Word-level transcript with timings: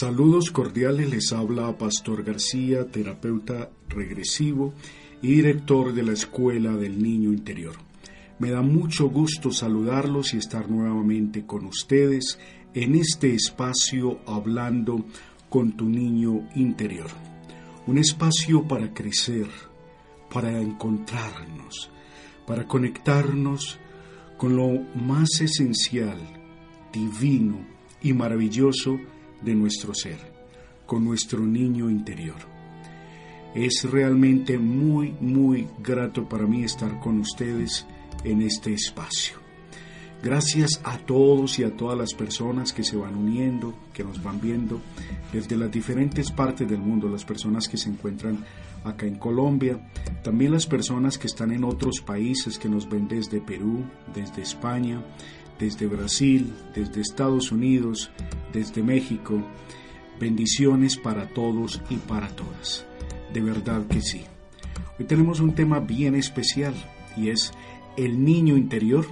Saludos 0.00 0.52
cordiales, 0.52 1.10
les 1.10 1.32
habla 1.32 1.76
Pastor 1.76 2.22
García, 2.22 2.88
terapeuta 2.88 3.68
regresivo 3.88 4.72
y 5.22 5.34
director 5.34 5.92
de 5.92 6.04
la 6.04 6.12
Escuela 6.12 6.76
del 6.76 7.02
Niño 7.02 7.32
Interior. 7.32 7.74
Me 8.38 8.52
da 8.52 8.62
mucho 8.62 9.08
gusto 9.08 9.50
saludarlos 9.50 10.34
y 10.34 10.36
estar 10.36 10.70
nuevamente 10.70 11.46
con 11.46 11.66
ustedes 11.66 12.38
en 12.74 12.94
este 12.94 13.34
espacio 13.34 14.20
hablando 14.24 15.04
con 15.48 15.76
tu 15.76 15.86
niño 15.86 16.48
interior. 16.54 17.10
Un 17.88 17.98
espacio 17.98 18.68
para 18.68 18.94
crecer, 18.94 19.48
para 20.32 20.60
encontrarnos, 20.60 21.90
para 22.46 22.68
conectarnos 22.68 23.80
con 24.36 24.54
lo 24.54 24.80
más 24.94 25.40
esencial, 25.40 26.18
divino 26.92 27.66
y 28.00 28.12
maravilloso 28.12 28.96
de 29.42 29.54
nuestro 29.54 29.94
ser, 29.94 30.18
con 30.86 31.04
nuestro 31.04 31.40
niño 31.40 31.90
interior. 31.90 32.36
Es 33.54 33.84
realmente 33.90 34.58
muy, 34.58 35.14
muy 35.20 35.66
grato 35.78 36.28
para 36.28 36.46
mí 36.46 36.64
estar 36.64 37.00
con 37.00 37.18
ustedes 37.20 37.86
en 38.24 38.42
este 38.42 38.72
espacio. 38.72 39.38
Gracias 40.22 40.80
a 40.82 40.98
todos 40.98 41.60
y 41.60 41.64
a 41.64 41.76
todas 41.76 41.96
las 41.96 42.12
personas 42.12 42.72
que 42.72 42.82
se 42.82 42.96
van 42.96 43.14
uniendo, 43.14 43.72
que 43.92 44.02
nos 44.02 44.20
van 44.20 44.40
viendo 44.40 44.80
desde 45.32 45.56
las 45.56 45.70
diferentes 45.70 46.32
partes 46.32 46.68
del 46.68 46.80
mundo, 46.80 47.08
las 47.08 47.24
personas 47.24 47.68
que 47.68 47.76
se 47.76 47.88
encuentran 47.88 48.44
acá 48.82 49.06
en 49.06 49.14
Colombia, 49.14 49.78
también 50.24 50.52
las 50.52 50.66
personas 50.66 51.18
que 51.18 51.28
están 51.28 51.52
en 51.52 51.62
otros 51.62 52.00
países 52.00 52.58
que 52.58 52.68
nos 52.68 52.88
ven 52.88 53.06
desde 53.06 53.40
Perú, 53.40 53.84
desde 54.12 54.42
España, 54.42 55.00
desde 55.58 55.86
Brasil, 55.86 56.52
desde 56.74 57.00
Estados 57.00 57.52
Unidos, 57.52 58.10
desde 58.52 58.82
México. 58.82 59.42
Bendiciones 60.20 60.96
para 60.96 61.28
todos 61.28 61.80
y 61.90 61.96
para 61.96 62.28
todas. 62.28 62.86
De 63.32 63.40
verdad 63.40 63.86
que 63.86 64.00
sí. 64.00 64.22
Hoy 64.98 65.06
tenemos 65.06 65.40
un 65.40 65.54
tema 65.54 65.80
bien 65.80 66.14
especial 66.14 66.74
y 67.16 67.30
es 67.30 67.52
el 67.96 68.24
niño 68.24 68.56
interior 68.56 69.06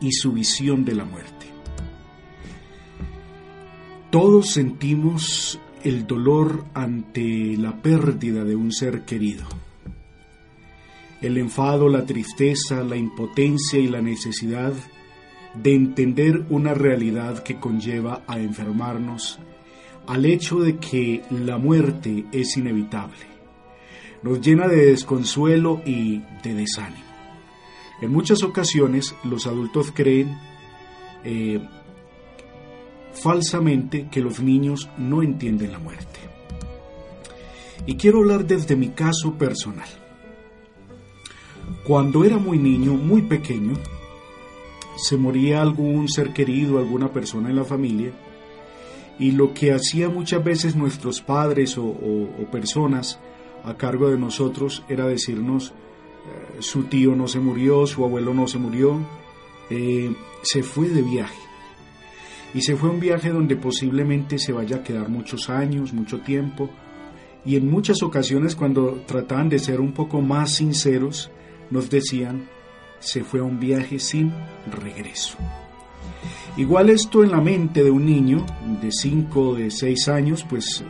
y 0.00 0.12
su 0.12 0.32
visión 0.32 0.84
de 0.84 0.94
la 0.94 1.04
muerte. 1.04 1.46
Todos 4.10 4.50
sentimos 4.50 5.58
el 5.84 6.06
dolor 6.06 6.64
ante 6.74 7.56
la 7.56 7.80
pérdida 7.80 8.44
de 8.44 8.54
un 8.54 8.72
ser 8.72 9.04
querido. 9.04 9.44
El 11.22 11.38
enfado, 11.38 11.88
la 11.88 12.04
tristeza, 12.04 12.82
la 12.82 12.96
impotencia 12.96 13.78
y 13.78 13.88
la 13.88 14.02
necesidad 14.02 14.74
de 15.54 15.74
entender 15.74 16.44
una 16.48 16.74
realidad 16.74 17.42
que 17.42 17.58
conlleva 17.58 18.22
a 18.26 18.38
enfermarnos, 18.38 19.38
al 20.06 20.24
hecho 20.24 20.60
de 20.60 20.78
que 20.78 21.22
la 21.30 21.58
muerte 21.58 22.24
es 22.32 22.56
inevitable. 22.56 23.32
Nos 24.22 24.40
llena 24.40 24.68
de 24.68 24.86
desconsuelo 24.86 25.82
y 25.84 26.22
de 26.42 26.54
desánimo. 26.54 27.04
En 28.00 28.10
muchas 28.10 28.42
ocasiones 28.42 29.14
los 29.24 29.46
adultos 29.46 29.92
creen 29.94 30.36
eh, 31.24 31.60
falsamente 33.12 34.08
que 34.10 34.20
los 34.20 34.40
niños 34.40 34.88
no 34.98 35.22
entienden 35.22 35.72
la 35.72 35.78
muerte. 35.78 36.20
Y 37.86 37.96
quiero 37.96 38.18
hablar 38.18 38.46
desde 38.46 38.76
mi 38.76 38.88
caso 38.88 39.34
personal. 39.36 39.88
Cuando 41.84 42.24
era 42.24 42.38
muy 42.38 42.58
niño, 42.58 42.94
muy 42.94 43.22
pequeño, 43.22 43.74
se 44.96 45.16
moría 45.16 45.62
algún 45.62 46.08
ser 46.08 46.32
querido, 46.32 46.78
alguna 46.78 47.12
persona 47.12 47.50
en 47.50 47.56
la 47.56 47.64
familia, 47.64 48.12
y 49.18 49.32
lo 49.32 49.54
que 49.54 49.72
hacía 49.72 50.08
muchas 50.08 50.42
veces 50.42 50.74
nuestros 50.74 51.20
padres 51.20 51.76
o, 51.78 51.94
personas 52.50 53.20
a 53.64 53.76
cargo 53.76 54.10
de 54.10 54.18
nosotros 54.18 54.82
era 54.88 55.06
decirnos, 55.06 55.70
eh, 55.70 56.56
su 56.60 56.84
tío 56.84 57.14
no 57.14 57.28
se 57.28 57.38
murió, 57.38 57.86
su 57.86 58.04
abuelo 58.04 58.34
no 58.34 58.48
se 58.48 58.58
murió, 58.58 58.98
eh, 59.70 60.12
se 60.42 60.62
fue 60.62 60.88
de 60.88 61.02
viaje. 61.02 61.38
Y 62.54 62.62
se 62.62 62.76
fue 62.76 62.90
un 62.90 63.00
viaje 63.00 63.30
donde 63.30 63.56
posiblemente 63.56 64.38
se 64.38 64.52
vaya 64.52 64.76
a 64.76 64.82
quedar 64.82 65.08
muchos 65.08 65.48
años, 65.48 65.92
mucho 65.92 66.20
tiempo. 66.20 66.68
Y 67.44 67.56
en 67.56 67.70
muchas 67.70 68.02
ocasiones 68.02 68.54
cuando 68.54 69.02
trataban 69.06 69.48
de 69.48 69.58
ser 69.58 69.80
un 69.80 69.92
poco 69.92 70.20
más 70.20 70.56
sinceros, 70.56 71.30
nos 71.70 71.88
decían, 71.88 72.48
se 73.02 73.24
fue 73.24 73.40
a 73.40 73.42
un 73.42 73.58
viaje 73.58 73.98
sin 73.98 74.32
regreso. 74.70 75.36
Igual 76.56 76.90
esto 76.90 77.24
en 77.24 77.32
la 77.32 77.40
mente 77.40 77.82
de 77.82 77.90
un 77.90 78.06
niño 78.06 78.46
de 78.80 78.92
5 78.92 79.40
o 79.40 79.54
de 79.54 79.70
6 79.70 80.08
años, 80.08 80.46
pues 80.48 80.84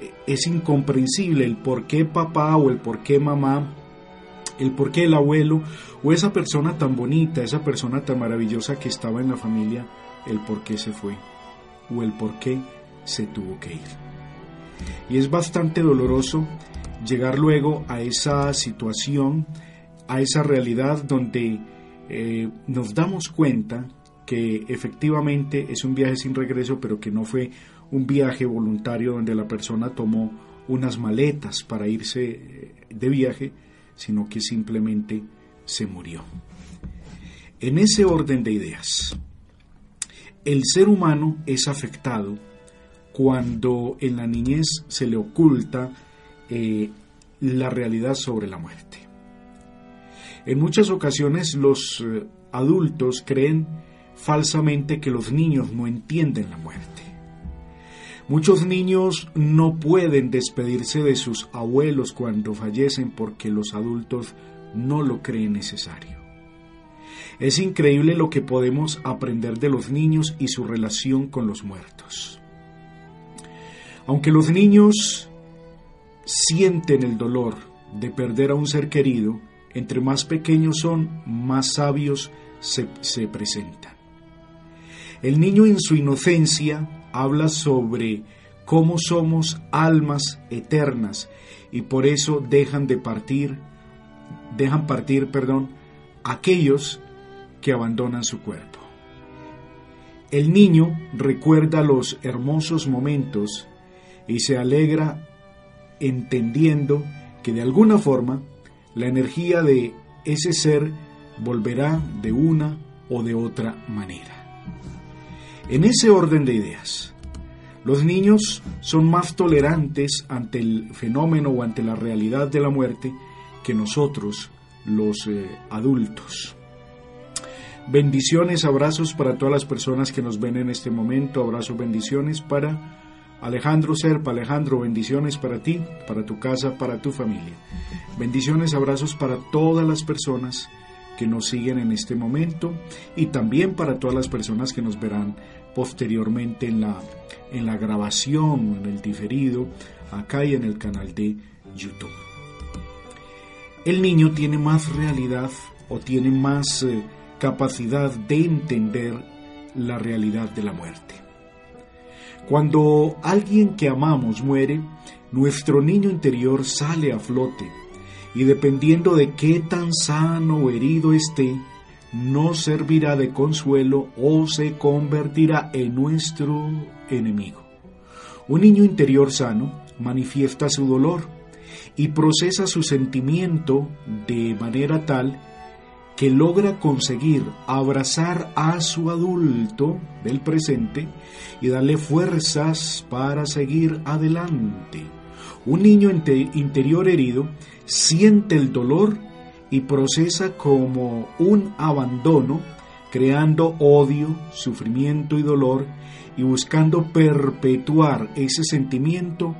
eh, 0.00 0.12
es 0.26 0.46
incomprensible 0.46 1.44
el 1.44 1.56
por 1.56 1.86
qué 1.86 2.04
papá 2.04 2.56
o 2.56 2.70
el 2.70 2.78
por 2.78 3.02
qué 3.02 3.18
mamá, 3.18 3.74
el 4.58 4.72
por 4.72 4.90
qué 4.90 5.04
el 5.04 5.14
abuelo 5.14 5.62
o 6.02 6.12
esa 6.12 6.32
persona 6.32 6.78
tan 6.78 6.96
bonita, 6.96 7.42
esa 7.42 7.62
persona 7.62 8.04
tan 8.04 8.18
maravillosa 8.18 8.78
que 8.78 8.88
estaba 8.88 9.20
en 9.20 9.30
la 9.30 9.36
familia, 9.36 9.86
el 10.26 10.40
por 10.40 10.62
qué 10.62 10.78
se 10.78 10.92
fue 10.92 11.16
o 11.94 12.02
el 12.02 12.12
por 12.12 12.38
qué 12.38 12.58
se 13.04 13.26
tuvo 13.26 13.58
que 13.60 13.74
ir. 13.74 14.08
Y 15.10 15.18
es 15.18 15.28
bastante 15.28 15.82
doloroso 15.82 16.46
llegar 17.04 17.38
luego 17.38 17.84
a 17.88 18.00
esa 18.00 18.52
situación 18.54 19.46
a 20.08 20.20
esa 20.20 20.42
realidad 20.42 21.04
donde 21.04 21.60
eh, 22.08 22.48
nos 22.66 22.94
damos 22.94 23.28
cuenta 23.28 23.86
que 24.26 24.64
efectivamente 24.68 25.66
es 25.70 25.84
un 25.84 25.94
viaje 25.94 26.16
sin 26.16 26.34
regreso, 26.34 26.80
pero 26.80 26.98
que 26.98 27.10
no 27.10 27.24
fue 27.24 27.50
un 27.90 28.06
viaje 28.06 28.44
voluntario 28.44 29.12
donde 29.12 29.34
la 29.34 29.46
persona 29.46 29.90
tomó 29.90 30.32
unas 30.68 30.98
maletas 30.98 31.62
para 31.62 31.88
irse 31.88 32.24
eh, 32.24 32.74
de 32.90 33.08
viaje, 33.08 33.52
sino 33.96 34.28
que 34.28 34.40
simplemente 34.40 35.22
se 35.64 35.86
murió. 35.86 36.24
En 37.60 37.78
ese 37.78 38.04
orden 38.04 38.44
de 38.44 38.52
ideas, 38.52 39.18
el 40.44 40.62
ser 40.64 40.88
humano 40.88 41.36
es 41.46 41.68
afectado 41.68 42.38
cuando 43.12 43.96
en 44.00 44.16
la 44.16 44.26
niñez 44.26 44.84
se 44.86 45.06
le 45.06 45.16
oculta 45.16 45.90
eh, 46.48 46.90
la 47.40 47.68
realidad 47.68 48.14
sobre 48.14 48.46
la 48.46 48.58
muerte. 48.58 49.07
En 50.48 50.58
muchas 50.60 50.88
ocasiones 50.88 51.54
los 51.54 52.00
eh, 52.00 52.26
adultos 52.52 53.22
creen 53.22 53.66
falsamente 54.14 54.98
que 54.98 55.10
los 55.10 55.30
niños 55.30 55.74
no 55.74 55.86
entienden 55.86 56.48
la 56.48 56.56
muerte. 56.56 57.02
Muchos 58.28 58.64
niños 58.64 59.28
no 59.34 59.78
pueden 59.78 60.30
despedirse 60.30 61.02
de 61.02 61.16
sus 61.16 61.50
abuelos 61.52 62.14
cuando 62.14 62.54
fallecen 62.54 63.10
porque 63.10 63.50
los 63.50 63.74
adultos 63.74 64.34
no 64.74 65.02
lo 65.02 65.20
creen 65.20 65.52
necesario. 65.52 66.16
Es 67.38 67.58
increíble 67.58 68.14
lo 68.14 68.30
que 68.30 68.40
podemos 68.40 69.02
aprender 69.04 69.58
de 69.58 69.68
los 69.68 69.90
niños 69.90 70.34
y 70.38 70.48
su 70.48 70.64
relación 70.64 71.26
con 71.26 71.46
los 71.46 71.62
muertos. 71.62 72.40
Aunque 74.06 74.30
los 74.30 74.48
niños 74.48 75.28
sienten 76.24 77.02
el 77.02 77.18
dolor 77.18 77.54
de 78.00 78.08
perder 78.08 78.52
a 78.52 78.54
un 78.54 78.66
ser 78.66 78.88
querido, 78.88 79.42
entre 79.78 80.00
más 80.00 80.24
pequeños 80.24 80.78
son, 80.78 81.22
más 81.24 81.74
sabios 81.74 82.30
se, 82.60 83.28
presentan. 83.28 83.94
El 85.22 85.38
niño 85.40 85.66
en 85.66 85.78
su 85.78 85.94
inocencia 85.94 87.08
habla 87.12 87.48
sobre 87.48 88.24
cómo 88.64 88.96
somos 88.98 89.60
almas 89.70 90.40
eternas 90.50 91.30
y 91.70 91.82
por 91.82 92.06
eso 92.06 92.44
dejan 92.46 92.86
de 92.86 92.98
partir, 92.98 93.58
dejan 94.56 94.86
partir, 94.86 95.30
perdón, 95.30 95.70
aquellos 96.24 97.00
que 97.60 97.72
abandonan 97.72 98.24
su 98.24 98.40
cuerpo. 98.40 98.80
El 100.30 100.52
niño 100.52 100.98
recuerda 101.14 101.82
los 101.82 102.18
hermosos 102.22 102.86
momentos 102.88 103.66
y 104.26 104.40
se 104.40 104.58
alegra 104.58 105.26
entendiendo 106.00 107.04
que 107.42 107.52
de 107.52 107.62
alguna 107.62 107.98
forma 107.98 108.42
la 108.98 109.06
energía 109.06 109.62
de 109.62 109.94
ese 110.24 110.52
ser 110.52 110.90
volverá 111.38 112.02
de 112.20 112.32
una 112.32 112.76
o 113.08 113.22
de 113.22 113.32
otra 113.32 113.76
manera. 113.88 114.74
En 115.68 115.84
ese 115.84 116.10
orden 116.10 116.44
de 116.44 116.54
ideas, 116.54 117.14
los 117.84 118.04
niños 118.04 118.60
son 118.80 119.08
más 119.08 119.36
tolerantes 119.36 120.26
ante 120.28 120.58
el 120.58 120.92
fenómeno 120.94 121.50
o 121.50 121.62
ante 121.62 121.84
la 121.84 121.94
realidad 121.94 122.48
de 122.48 122.58
la 122.58 122.70
muerte 122.70 123.14
que 123.62 123.72
nosotros, 123.72 124.50
los 124.84 125.28
eh, 125.28 125.48
adultos. 125.70 126.56
Bendiciones, 127.86 128.64
abrazos 128.64 129.14
para 129.14 129.38
todas 129.38 129.52
las 129.52 129.64
personas 129.64 130.10
que 130.10 130.22
nos 130.22 130.40
ven 130.40 130.56
en 130.56 130.70
este 130.70 130.90
momento, 130.90 131.40
abrazos, 131.40 131.78
bendiciones 131.78 132.40
para 132.40 133.07
Alejandro 133.40 133.94
Serpa, 133.94 134.32
Alejandro, 134.32 134.80
bendiciones 134.80 135.36
para 135.38 135.62
ti, 135.62 135.80
para 136.06 136.24
tu 136.26 136.38
casa, 136.38 136.76
para 136.76 137.00
tu 137.00 137.12
familia. 137.12 137.54
Bendiciones, 138.18 138.74
abrazos 138.74 139.14
para 139.14 139.36
todas 139.52 139.86
las 139.86 140.02
personas 140.02 140.68
que 141.16 141.26
nos 141.26 141.46
siguen 141.48 141.78
en 141.78 141.92
este 141.92 142.14
momento 142.14 142.72
y 143.16 143.26
también 143.26 143.74
para 143.74 143.98
todas 143.98 144.14
las 144.14 144.28
personas 144.28 144.72
que 144.72 144.82
nos 144.82 144.98
verán 144.98 145.36
posteriormente 145.74 146.66
en 146.66 146.80
la, 146.80 146.96
en 147.52 147.66
la 147.66 147.76
grabación, 147.76 148.78
en 148.80 148.86
el 148.86 149.00
diferido, 149.00 149.68
acá 150.10 150.44
y 150.44 150.54
en 150.54 150.64
el 150.64 150.78
canal 150.78 151.14
de 151.14 151.36
YouTube. 151.76 152.10
El 153.84 154.02
niño 154.02 154.32
tiene 154.32 154.58
más 154.58 154.94
realidad 154.94 155.50
o 155.88 155.98
tiene 155.98 156.30
más 156.30 156.82
eh, 156.82 157.02
capacidad 157.38 158.10
de 158.10 158.44
entender 158.44 159.14
la 159.74 159.98
realidad 159.98 160.50
de 160.50 160.62
la 160.62 160.72
muerte. 160.72 161.27
Cuando 162.46 163.16
alguien 163.22 163.76
que 163.76 163.88
amamos 163.88 164.42
muere, 164.42 164.80
nuestro 165.32 165.82
niño 165.82 166.10
interior 166.10 166.64
sale 166.64 167.12
a 167.12 167.18
flote 167.18 167.70
y 168.34 168.44
dependiendo 168.44 169.14
de 169.16 169.34
qué 169.34 169.60
tan 169.60 169.92
sano 169.92 170.58
o 170.58 170.70
herido 170.70 171.12
esté, 171.12 171.60
no 172.12 172.54
servirá 172.54 173.16
de 173.16 173.30
consuelo 173.30 174.08
o 174.16 174.46
se 174.46 174.78
convertirá 174.78 175.70
en 175.74 175.94
nuestro 175.94 176.70
enemigo. 177.10 177.62
Un 178.48 178.62
niño 178.62 178.84
interior 178.84 179.32
sano 179.32 179.82
manifiesta 179.98 180.68
su 180.70 180.86
dolor 180.86 181.28
y 181.96 182.08
procesa 182.08 182.66
su 182.66 182.82
sentimiento 182.82 183.88
de 184.26 184.56
manera 184.58 185.04
tal 185.04 185.38
que 186.18 186.30
logra 186.30 186.80
conseguir 186.80 187.44
abrazar 187.68 188.50
a 188.56 188.80
su 188.80 189.08
adulto 189.08 190.00
del 190.24 190.40
presente 190.40 191.06
y 191.60 191.68
darle 191.68 191.96
fuerzas 191.96 193.06
para 193.08 193.46
seguir 193.46 194.00
adelante. 194.04 195.04
Un 195.64 195.84
niño 195.84 196.10
interior 196.10 197.08
herido 197.08 197.48
siente 197.84 198.56
el 198.56 198.72
dolor 198.72 199.16
y 199.70 199.82
procesa 199.82 200.56
como 200.56 201.28
un 201.38 201.72
abandono, 201.78 202.62
creando 203.12 203.76
odio, 203.78 204.34
sufrimiento 204.50 205.38
y 205.38 205.42
dolor 205.42 205.86
y 206.36 206.42
buscando 206.42 207.12
perpetuar 207.12 208.28
ese 208.34 208.64
sentimiento 208.64 209.54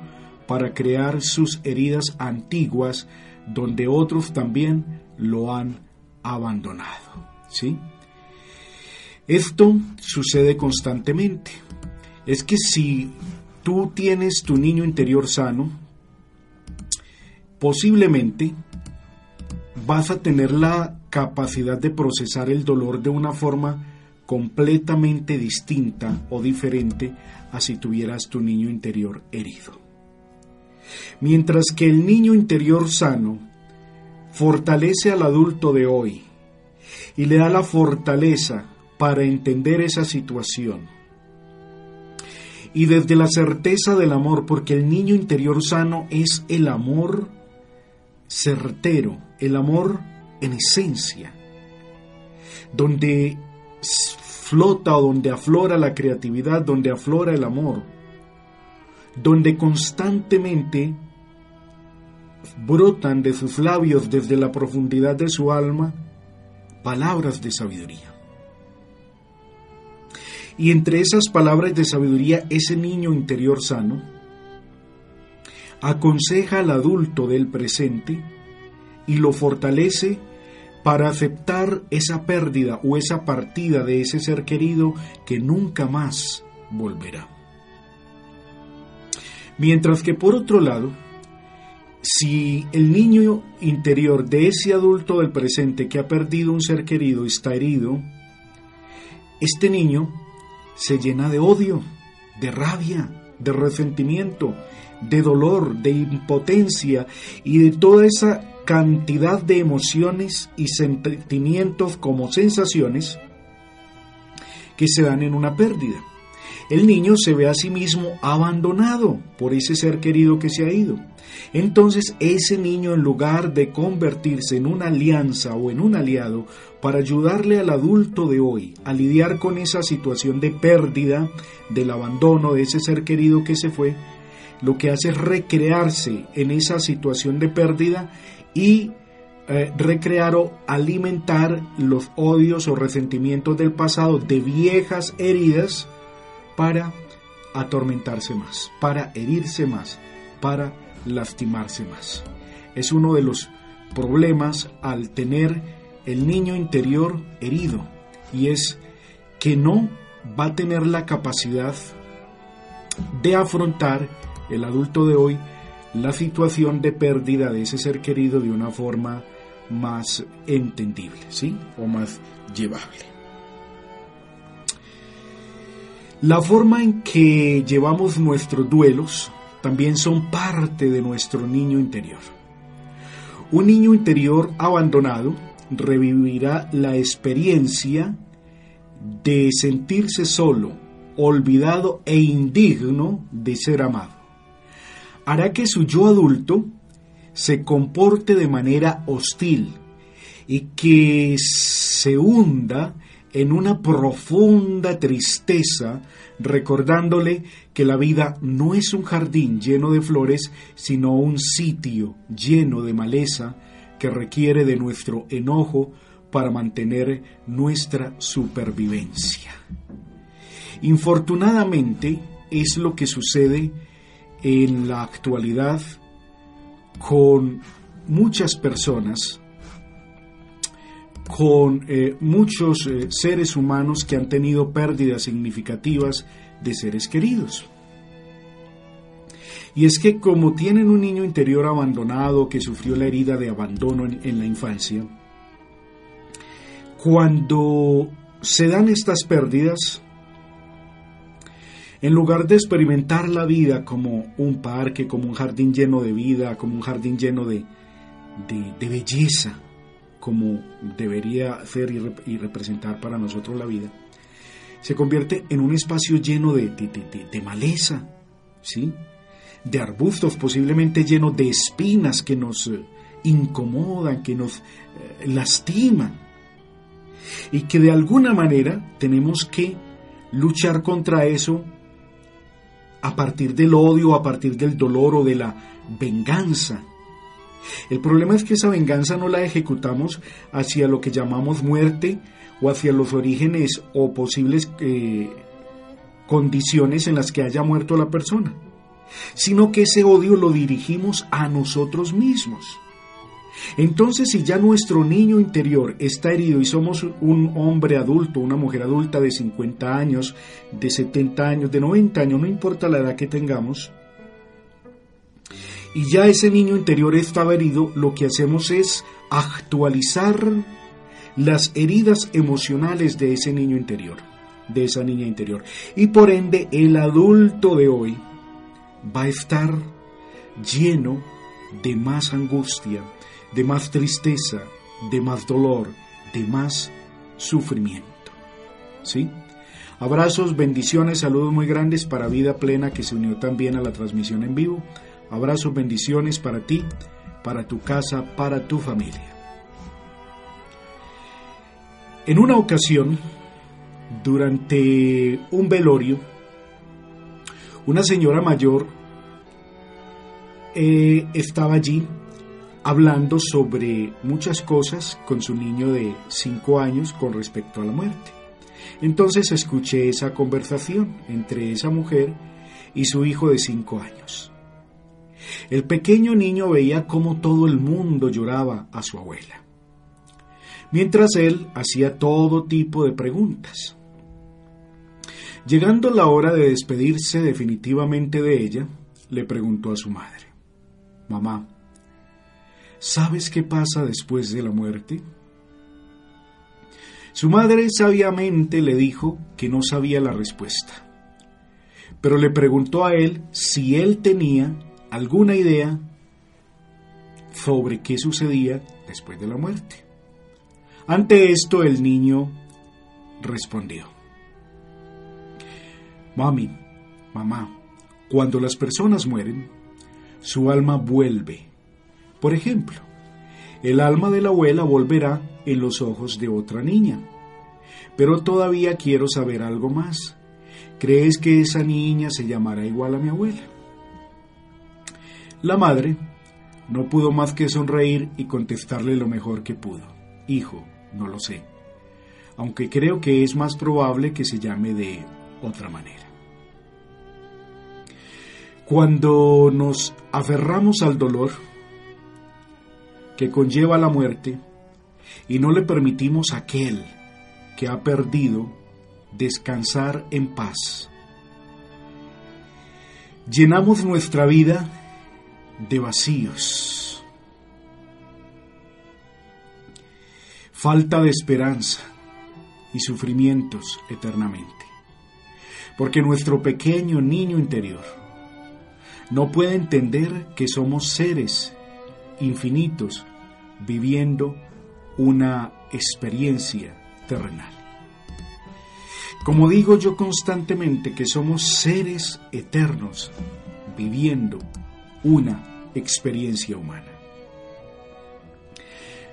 para 0.45 0.73
crear 0.73 1.21
sus 1.21 1.61
heridas 1.63 2.17
antiguas 2.19 3.07
donde 3.47 3.87
otros 3.87 4.33
también 4.33 5.03
lo 5.17 5.55
han 5.55 5.88
abandonado. 6.23 7.27
¿sí? 7.49 7.77
Esto 9.27 9.77
sucede 9.99 10.57
constantemente. 10.57 11.51
Es 12.25 12.43
que 12.43 12.57
si 12.57 13.11
tú 13.63 13.91
tienes 13.93 14.43
tu 14.43 14.57
niño 14.57 14.83
interior 14.83 15.27
sano, 15.27 15.69
posiblemente 17.59 18.53
vas 19.85 20.11
a 20.11 20.21
tener 20.21 20.51
la 20.51 20.99
capacidad 21.09 21.77
de 21.77 21.89
procesar 21.89 22.49
el 22.49 22.63
dolor 22.63 23.01
de 23.01 23.09
una 23.09 23.31
forma 23.31 23.85
completamente 24.25 25.37
distinta 25.37 26.25
o 26.29 26.41
diferente 26.41 27.13
a 27.51 27.59
si 27.59 27.77
tuvieras 27.77 28.29
tu 28.29 28.41
niño 28.41 28.69
interior 28.69 29.23
herido. 29.31 29.79
Mientras 31.21 31.65
que 31.75 31.85
el 31.85 32.05
niño 32.05 32.33
interior 32.33 32.89
sano 32.89 33.48
fortalece 34.31 35.11
al 35.11 35.23
adulto 35.23 35.73
de 35.73 35.85
hoy 35.85 36.23
y 37.15 37.25
le 37.25 37.37
da 37.37 37.49
la 37.49 37.63
fortaleza 37.63 38.65
para 38.97 39.23
entender 39.23 39.81
esa 39.81 40.05
situación. 40.05 40.87
Y 42.73 42.85
desde 42.85 43.15
la 43.15 43.27
certeza 43.27 43.95
del 43.95 44.11
amor, 44.11 44.45
porque 44.45 44.73
el 44.73 44.87
niño 44.87 45.15
interior 45.15 45.63
sano 45.63 46.07
es 46.09 46.45
el 46.49 46.67
amor 46.67 47.27
certero, 48.27 49.17
el 49.39 49.55
amor 49.55 49.99
en 50.41 50.53
esencia, 50.53 51.33
donde 52.73 53.37
flota 53.81 54.95
o 54.97 55.01
donde 55.01 55.31
aflora 55.31 55.77
la 55.77 55.93
creatividad, 55.93 56.61
donde 56.61 56.91
aflora 56.91 57.33
el 57.33 57.43
amor, 57.43 57.83
donde 59.15 59.57
constantemente 59.57 60.93
brotan 62.65 63.21
de 63.21 63.33
sus 63.33 63.59
labios 63.59 64.09
desde 64.09 64.37
la 64.37 64.51
profundidad 64.51 65.15
de 65.15 65.29
su 65.29 65.51
alma 65.51 65.93
palabras 66.83 67.41
de 67.41 67.51
sabiduría. 67.51 68.15
Y 70.57 70.71
entre 70.71 70.99
esas 70.99 71.29
palabras 71.31 71.73
de 71.73 71.85
sabiduría, 71.85 72.45
ese 72.49 72.75
niño 72.75 73.13
interior 73.13 73.63
sano 73.63 74.01
aconseja 75.81 76.59
al 76.59 76.71
adulto 76.71 77.27
del 77.27 77.47
presente 77.47 78.21
y 79.07 79.17
lo 79.17 79.31
fortalece 79.31 80.19
para 80.83 81.09
aceptar 81.09 81.83
esa 81.89 82.25
pérdida 82.25 82.79
o 82.83 82.97
esa 82.97 83.23
partida 83.25 83.83
de 83.83 84.01
ese 84.01 84.19
ser 84.19 84.43
querido 84.43 84.93
que 85.25 85.39
nunca 85.39 85.87
más 85.87 86.43
volverá. 86.71 87.27
Mientras 89.57 90.03
que 90.03 90.13
por 90.13 90.35
otro 90.35 90.61
lado, 90.61 90.91
si 92.01 92.65
el 92.71 92.91
niño 92.91 93.43
interior 93.61 94.27
de 94.29 94.47
ese 94.47 94.73
adulto 94.73 95.19
del 95.19 95.31
presente 95.31 95.87
que 95.87 95.99
ha 95.99 96.07
perdido 96.07 96.53
un 96.53 96.61
ser 96.61 96.85
querido 96.85 97.25
está 97.25 97.53
herido, 97.53 98.01
este 99.41 99.69
niño 99.69 100.13
se 100.75 100.97
llena 100.97 101.29
de 101.29 101.39
odio, 101.39 101.81
de 102.39 102.51
rabia, 102.51 103.33
de 103.37 103.51
resentimiento, 103.51 104.55
de 105.01 105.21
dolor, 105.21 105.75
de 105.77 105.91
impotencia 105.91 107.07
y 107.43 107.59
de 107.59 107.71
toda 107.71 108.05
esa 108.05 108.49
cantidad 108.65 109.41
de 109.41 109.59
emociones 109.59 110.49
y 110.55 110.67
sentimientos 110.67 111.97
como 111.97 112.31
sensaciones 112.31 113.17
que 114.77 114.87
se 114.87 115.01
dan 115.01 115.23
en 115.23 115.33
una 115.33 115.55
pérdida. 115.55 115.99
El 116.69 116.85
niño 116.85 117.15
se 117.17 117.33
ve 117.33 117.47
a 117.47 117.55
sí 117.55 117.71
mismo 117.71 118.19
abandonado 118.21 119.17
por 119.39 119.53
ese 119.53 119.75
ser 119.75 119.99
querido 119.99 120.37
que 120.37 120.49
se 120.49 120.65
ha 120.65 120.71
ido. 120.71 120.99
Entonces 121.51 122.15
ese 122.19 122.59
niño 122.59 122.93
en 122.93 123.01
lugar 123.01 123.55
de 123.55 123.71
convertirse 123.71 124.57
en 124.57 124.67
una 124.67 124.87
alianza 124.87 125.55
o 125.55 125.71
en 125.71 125.79
un 125.79 125.95
aliado 125.95 126.45
para 126.79 126.99
ayudarle 126.99 127.59
al 127.59 127.71
adulto 127.71 128.27
de 128.27 128.39
hoy 128.39 128.75
a 128.83 128.93
lidiar 128.93 129.39
con 129.39 129.57
esa 129.57 129.81
situación 129.81 130.39
de 130.39 130.51
pérdida, 130.51 131.29
del 131.71 131.89
abandono 131.89 132.53
de 132.53 132.61
ese 132.61 132.79
ser 132.79 133.03
querido 133.03 133.43
que 133.43 133.55
se 133.55 133.71
fue, 133.71 133.95
lo 134.61 134.77
que 134.77 134.91
hace 134.91 135.09
es 135.09 135.17
recrearse 135.17 136.25
en 136.35 136.51
esa 136.51 136.79
situación 136.79 137.39
de 137.39 137.49
pérdida 137.49 138.11
y 138.53 138.91
eh, 139.47 139.73
recrear 139.75 140.35
o 140.35 140.53
alimentar 140.67 141.61
los 141.79 142.11
odios 142.15 142.67
o 142.67 142.75
resentimientos 142.75 143.57
del 143.57 143.71
pasado 143.71 144.19
de 144.19 144.39
viejas 144.39 145.15
heridas 145.17 145.87
para 146.59 146.91
atormentarse 147.53 148.35
más, 148.35 148.69
para 148.81 149.13
herirse 149.15 149.65
más, 149.65 149.97
para 150.41 150.73
lastimarse 151.05 151.85
más. 151.85 152.21
Es 152.75 152.91
uno 152.91 153.13
de 153.13 153.21
los 153.21 153.49
problemas 153.95 154.69
al 154.81 155.09
tener 155.11 155.61
el 156.05 156.27
niño 156.27 156.57
interior 156.57 157.21
herido 157.39 157.87
y 158.33 158.47
es 158.47 158.77
que 159.39 159.55
no 159.55 159.87
va 160.37 160.47
a 160.47 160.55
tener 160.55 160.85
la 160.85 161.05
capacidad 161.05 161.75
de 163.21 163.35
afrontar 163.37 164.09
el 164.49 164.65
adulto 164.65 165.07
de 165.07 165.15
hoy 165.15 165.37
la 165.93 166.11
situación 166.11 166.81
de 166.81 166.91
pérdida 166.91 167.53
de 167.53 167.61
ese 167.61 167.77
ser 167.77 168.01
querido 168.01 168.41
de 168.41 168.51
una 168.51 168.69
forma 168.69 169.23
más 169.69 170.25
entendible, 170.45 171.21
¿sí? 171.29 171.57
O 171.77 171.87
más 171.87 172.19
llevable. 172.53 173.18
La 176.21 176.41
forma 176.41 176.83
en 176.83 177.01
que 177.01 177.63
llevamos 177.65 178.19
nuestros 178.19 178.69
duelos 178.69 179.31
también 179.61 179.95
son 179.95 180.29
parte 180.29 180.89
de 180.89 181.01
nuestro 181.01 181.47
niño 181.47 181.79
interior. 181.79 182.19
Un 183.53 183.67
niño 183.67 183.93
interior 183.93 184.51
abandonado 184.57 185.33
revivirá 185.71 186.69
la 186.73 186.97
experiencia 186.97 188.17
de 189.23 189.47
sentirse 189.53 190.25
solo, 190.25 190.73
olvidado 191.15 192.01
e 192.05 192.17
indigno 192.17 193.25
de 193.31 193.55
ser 193.55 193.81
amado. 193.81 194.11
Hará 195.25 195.53
que 195.53 195.67
su 195.67 195.85
yo 195.85 196.07
adulto 196.07 196.65
se 197.31 197.63
comporte 197.63 198.35
de 198.35 198.49
manera 198.49 199.05
hostil 199.07 199.69
y 200.47 200.67
que 200.75 201.37
se 201.37 202.17
hunda 202.17 202.95
en 203.33 203.51
una 203.51 203.81
profunda 203.81 204.99
tristeza, 204.99 206.01
recordándole 206.39 207.43
que 207.73 207.85
la 207.85 207.95
vida 207.95 208.37
no 208.41 208.73
es 208.73 208.93
un 208.93 209.03
jardín 209.03 209.59
lleno 209.61 209.91
de 209.91 210.01
flores, 210.01 210.51
sino 210.75 211.13
un 211.13 211.37
sitio 211.37 212.15
lleno 212.35 212.81
de 212.81 212.93
maleza 212.93 213.55
que 213.99 214.09
requiere 214.09 214.65
de 214.65 214.77
nuestro 214.77 215.25
enojo 215.29 215.91
para 216.31 216.51
mantener 216.51 217.23
nuestra 217.47 218.13
supervivencia. 218.17 219.51
Infortunadamente 220.81 222.19
es 222.49 222.77
lo 222.77 222.95
que 222.95 223.05
sucede 223.05 223.71
en 224.41 224.87
la 224.87 225.03
actualidad 225.03 225.81
con 226.97 227.61
muchas 228.07 228.55
personas 228.55 229.38
con 231.35 231.85
eh, 231.87 232.15
muchos 232.19 232.87
eh, 232.87 233.07
seres 233.09 233.55
humanos 233.55 234.03
que 234.03 234.15
han 234.15 234.27
tenido 234.27 234.71
pérdidas 234.71 235.23
significativas 235.23 236.25
de 236.61 236.73
seres 236.73 237.07
queridos. 237.07 237.69
Y 239.75 239.85
es 239.85 239.99
que 239.99 240.19
como 240.19 240.55
tienen 240.55 240.89
un 240.89 241.01
niño 241.01 241.23
interior 241.23 241.67
abandonado 241.67 242.49
que 242.49 242.59
sufrió 242.59 242.95
la 242.95 243.05
herida 243.05 243.37
de 243.37 243.49
abandono 243.49 244.05
en 244.05 244.39
la 244.39 244.45
infancia, 244.45 245.05
cuando 247.01 248.09
se 248.41 248.67
dan 248.67 248.89
estas 248.89 249.23
pérdidas, 249.23 250.01
en 252.01 252.13
lugar 252.13 252.47
de 252.47 252.55
experimentar 252.55 253.29
la 253.29 253.45
vida 253.45 253.85
como 253.85 254.33
un 254.37 254.61
parque, 254.61 255.07
como 255.07 255.27
un 255.27 255.33
jardín 255.33 255.73
lleno 255.73 256.01
de 256.01 256.13
vida, 256.13 256.57
como 256.57 256.75
un 256.75 256.81
jardín 256.81 257.17
lleno 257.17 257.45
de, 257.45 257.65
belleza, 258.79 259.59
como 260.19 260.61
debería 260.97 261.65
ser 261.65 261.91
y, 261.91 262.37
representar 262.37 262.99
para 262.99 263.17
nosotros 263.17 263.57
la 263.57 263.65
vida, 263.65 263.89
se 264.81 264.95
convierte 264.95 265.45
en 265.49 265.59
un 265.59 265.73
espacio 265.73 266.17
lleno 266.17 266.53
de, 266.53 266.69
de 266.69 267.41
maleza, 267.41 268.07
¿sí? 268.61 268.93
de 269.63 269.81
arbustos, 269.81 270.37
posiblemente 270.37 271.03
lleno 271.03 271.31
de 271.31 271.49
espinas 271.49 272.23
que 272.23 272.35
nos 272.35 272.67
eh, 272.67 272.79
incomodan, 273.23 274.23
que 274.23 274.35
nos 274.35 274.59
eh, 274.59 275.27
lastiman, 275.27 276.13
y 277.51 277.61
que 277.61 277.79
de 277.79 277.91
alguna 277.91 278.33
manera 278.33 278.95
tenemos 278.97 279.45
que 279.45 279.75
luchar 280.31 280.81
contra 280.81 281.25
eso 281.25 281.63
a 283.01 283.15
partir 283.15 283.53
del 283.53 283.73
odio, 283.73 284.15
a 284.15 284.23
partir 284.23 284.57
del 284.57 284.77
dolor 284.77 285.15
o 285.15 285.23
de 285.23 285.35
la 285.35 285.55
venganza. 285.99 286.83
El 287.89 287.99
problema 287.99 288.35
es 288.35 288.43
que 288.43 288.53
esa 288.53 288.69
venganza 288.69 289.17
no 289.17 289.27
la 289.27 289.43
ejecutamos 289.43 290.21
hacia 290.51 290.87
lo 290.87 291.01
que 291.01 291.11
llamamos 291.11 291.63
muerte 291.63 292.19
o 292.61 292.69
hacia 292.69 292.93
los 292.93 293.13
orígenes 293.13 293.81
o 293.93 294.13
posibles 294.13 294.69
eh, 294.79 295.29
condiciones 296.27 297.07
en 297.07 297.15
las 297.15 297.31
que 297.31 297.43
haya 297.43 297.63
muerto 297.63 297.97
la 297.97 298.09
persona, 298.09 298.53
sino 299.33 299.71
que 299.71 299.83
ese 299.83 300.03
odio 300.03 300.35
lo 300.35 300.51
dirigimos 300.51 301.25
a 301.31 301.47
nosotros 301.47 302.13
mismos. 302.13 302.65
Entonces, 303.77 304.29
si 304.31 304.43
ya 304.43 304.57
nuestro 304.57 305.03
niño 305.03 305.39
interior 305.39 305.95
está 305.99 306.31
herido 306.31 306.61
y 306.61 306.65
somos 306.65 307.05
un 307.19 307.53
hombre 307.55 307.97
adulto, 307.97 308.39
una 308.39 308.55
mujer 308.55 308.83
adulta 308.83 309.19
de 309.19 309.31
50 309.31 309.97
años, 309.97 310.35
de 310.71 310.89
70 310.89 311.47
años, 311.47 311.71
de 311.71 311.79
90 311.79 312.21
años, 312.21 312.39
no 312.39 312.47
importa 312.47 312.87
la 312.87 312.99
edad 312.99 313.15
que 313.15 313.27
tengamos, 313.27 313.91
y 315.93 316.09
ya 316.09 316.27
ese 316.27 316.51
niño 316.51 316.75
interior 316.75 317.15
estaba 317.15 317.53
herido, 317.53 317.91
lo 317.95 318.13
que 318.13 318.25
hacemos 318.25 318.71
es 318.71 319.03
actualizar 319.29 320.45
las 321.35 321.71
heridas 321.75 322.29
emocionales 322.33 323.17
de 323.17 323.33
ese 323.33 323.53
niño 323.53 323.77
interior, 323.77 324.17
de 324.67 324.85
esa 324.85 325.03
niña 325.03 325.25
interior. 325.25 325.63
Y 325.95 326.07
por 326.07 326.29
ende, 326.29 326.67
el 326.71 326.95
adulto 326.97 327.75
de 327.75 327.87
hoy 327.87 328.17
va 329.15 329.23
a 329.23 329.27
estar 329.27 329.73
lleno 330.63 331.23
de 331.81 331.95
más 331.95 332.33
angustia, 332.33 333.01
de 333.53 333.63
más 333.63 333.89
tristeza, 333.91 334.61
de 335.11 335.21
más 335.21 335.47
dolor, 335.47 335.87
de 336.33 336.43
más 336.43 336.91
sufrimiento. 337.37 338.07
¿Sí? 339.03 339.29
Abrazos, 339.99 340.55
bendiciones, 340.55 341.19
saludos 341.19 341.51
muy 341.51 341.65
grandes 341.65 342.05
para 342.05 342.27
Vida 342.27 342.57
Plena 342.57 342.91
que 342.91 343.03
se 343.03 343.15
unió 343.15 343.37
también 343.37 343.75
a 343.75 343.81
la 343.81 343.91
transmisión 343.91 344.43
en 344.43 344.55
vivo. 344.55 344.83
Abrazos, 345.31 345.73
bendiciones 345.73 346.39
para 346.39 346.59
ti, 346.59 346.83
para 347.43 347.67
tu 347.67 347.79
casa, 347.79 348.35
para 348.35 348.67
tu 348.67 348.79
familia. 348.79 349.35
En 352.25 352.39
una 352.39 352.57
ocasión, 352.57 353.17
durante 354.23 355.39
un 355.51 355.69
velorio, 355.69 356.19
una 357.85 358.03
señora 358.03 358.41
mayor 358.41 358.85
eh, 360.75 361.27
estaba 361.33 361.73
allí 361.73 362.05
hablando 362.83 363.39
sobre 363.39 364.13
muchas 364.23 364.61
cosas 364.61 365.17
con 365.25 365.41
su 365.41 365.55
niño 365.55 365.91
de 365.91 366.15
5 366.27 366.79
años 366.79 367.13
con 367.13 367.33
respecto 367.33 367.81
a 367.81 367.85
la 367.85 367.91
muerte. 367.91 368.31
Entonces 369.01 369.51
escuché 369.51 370.09
esa 370.09 370.33
conversación 370.33 371.17
entre 371.27 371.71
esa 371.71 371.89
mujer 371.89 372.33
y 372.93 373.05
su 373.05 373.25
hijo 373.25 373.49
de 373.49 373.57
5 373.57 373.99
años. 373.99 374.51
El 375.69 375.83
pequeño 375.83 376.35
niño 376.35 376.69
veía 376.69 377.07
cómo 377.07 377.39
todo 377.39 377.67
el 377.67 377.79
mundo 377.79 378.29
lloraba 378.29 378.87
a 378.91 379.01
su 379.01 379.17
abuela, 379.17 379.61
mientras 380.91 381.35
él 381.35 381.67
hacía 381.75 382.17
todo 382.17 382.65
tipo 382.65 383.05
de 383.05 383.13
preguntas. 383.13 383.95
Llegando 385.65 386.09
la 386.09 386.27
hora 386.27 386.53
de 386.53 386.69
despedirse 386.69 387.41
definitivamente 387.41 388.41
de 388.41 388.63
ella, 388.63 388.87
le 389.29 389.43
preguntó 389.43 389.91
a 389.91 389.97
su 389.97 390.09
madre, 390.09 390.47
Mamá, 391.27 391.67
¿Sabes 392.99 393.49
qué 393.49 393.63
pasa 393.63 394.05
después 394.05 394.51
de 394.51 394.61
la 394.61 394.71
muerte? 394.71 395.21
Su 397.31 397.49
madre 397.49 397.87
sabiamente 397.89 398.81
le 398.81 398.93
dijo 398.95 399.39
que 399.55 399.69
no 399.69 399.81
sabía 399.81 400.19
la 400.19 400.33
respuesta, 400.33 401.07
pero 402.19 402.37
le 402.37 402.49
preguntó 402.49 403.05
a 403.05 403.13
él 403.13 403.41
si 403.51 403.95
él 403.95 404.17
tenía 404.17 404.75
alguna 405.11 405.55
idea 405.55 405.99
sobre 407.51 408.01
qué 408.01 408.17
sucedía 408.17 408.81
después 409.07 409.39
de 409.39 409.47
la 409.47 409.57
muerte. 409.57 410.05
Ante 411.07 411.51
esto 411.51 411.83
el 411.83 412.03
niño 412.03 412.51
respondió, 413.41 414.05
Mami, 416.35 416.69
mamá, 417.33 417.75
cuando 418.29 418.59
las 418.59 418.75
personas 418.75 419.25
mueren, 419.25 419.67
su 420.41 420.69
alma 420.69 420.95
vuelve 420.95 421.69
por 422.39 422.53
ejemplo, 422.53 422.97
el 423.83 423.99
alma 423.99 424.29
de 424.29 424.41
la 424.41 424.49
abuela 424.49 424.83
volverá 424.83 425.41
en 425.65 425.79
los 425.79 426.01
ojos 426.01 426.39
de 426.39 426.47
otra 426.47 426.81
niña. 426.81 427.19
Pero 428.15 428.41
todavía 428.41 428.95
quiero 428.95 429.27
saber 429.27 429.61
algo 429.61 429.89
más. 429.89 430.37
¿Crees 430.99 431.37
que 431.37 431.61
esa 431.61 431.83
niña 431.83 432.29
se 432.29 432.47
llamará 432.47 432.85
igual 432.85 433.15
a 433.15 433.19
mi 433.19 433.29
abuela? 433.29 433.61
La 435.61 435.75
madre 435.75 436.15
no 436.87 437.09
pudo 437.09 437.31
más 437.31 437.53
que 437.53 437.67
sonreír 437.67 438.29
y 438.37 438.45
contestarle 438.45 439.15
lo 439.15 439.27
mejor 439.27 439.63
que 439.63 439.75
pudo. 439.75 440.07
Hijo, 440.47 440.85
no 441.13 441.27
lo 441.27 441.39
sé, 441.39 441.63
aunque 442.57 442.89
creo 442.89 443.19
que 443.19 443.43
es 443.43 443.55
más 443.55 443.75
probable 443.75 444.33
que 444.33 444.45
se 444.45 444.57
llame 444.59 444.93
de 444.93 445.23
otra 445.61 445.89
manera. 445.89 446.23
Cuando 448.85 449.69
nos 449.71 450.13
aferramos 450.31 451.01
al 451.03 451.17
dolor, 451.17 451.51
que 453.37 453.51
conlleva 453.51 453.97
la 453.97 454.09
muerte 454.09 454.57
y 455.47 455.59
no 455.59 455.71
le 455.71 455.83
permitimos 455.83 456.53
a 456.53 456.57
aquel 456.57 457.05
que 457.77 457.87
ha 457.87 458.01
perdido 458.01 458.69
descansar 459.31 460.25
en 460.31 460.55
paz. 460.55 461.09
Llenamos 463.49 464.03
nuestra 464.03 464.45
vida 464.45 464.98
de 465.87 465.99
vacíos, 465.99 467.23
falta 470.71 471.21
de 471.21 471.29
esperanza 471.29 472.01
y 472.93 472.99
sufrimientos 472.99 473.99
eternamente. 474.09 474.85
Porque 475.97 476.21
nuestro 476.21 476.61
pequeño 476.61 477.21
niño 477.21 477.57
interior 477.57 478.03
no 479.31 479.51
puede 479.51 479.75
entender 479.75 480.47
que 480.55 480.67
somos 480.67 481.09
seres 481.09 481.73
infinitos 482.39 483.25
viviendo 483.85 484.55
una 485.17 485.73
experiencia 485.91 486.95
terrenal. 487.27 487.73
Como 489.43 489.69
digo 489.69 489.97
yo 489.97 490.15
constantemente 490.15 491.13
que 491.13 491.25
somos 491.25 491.63
seres 491.63 492.39
eternos 492.51 493.31
viviendo 493.97 494.59
una 495.23 495.68
experiencia 495.95 496.77
humana. 496.77 497.11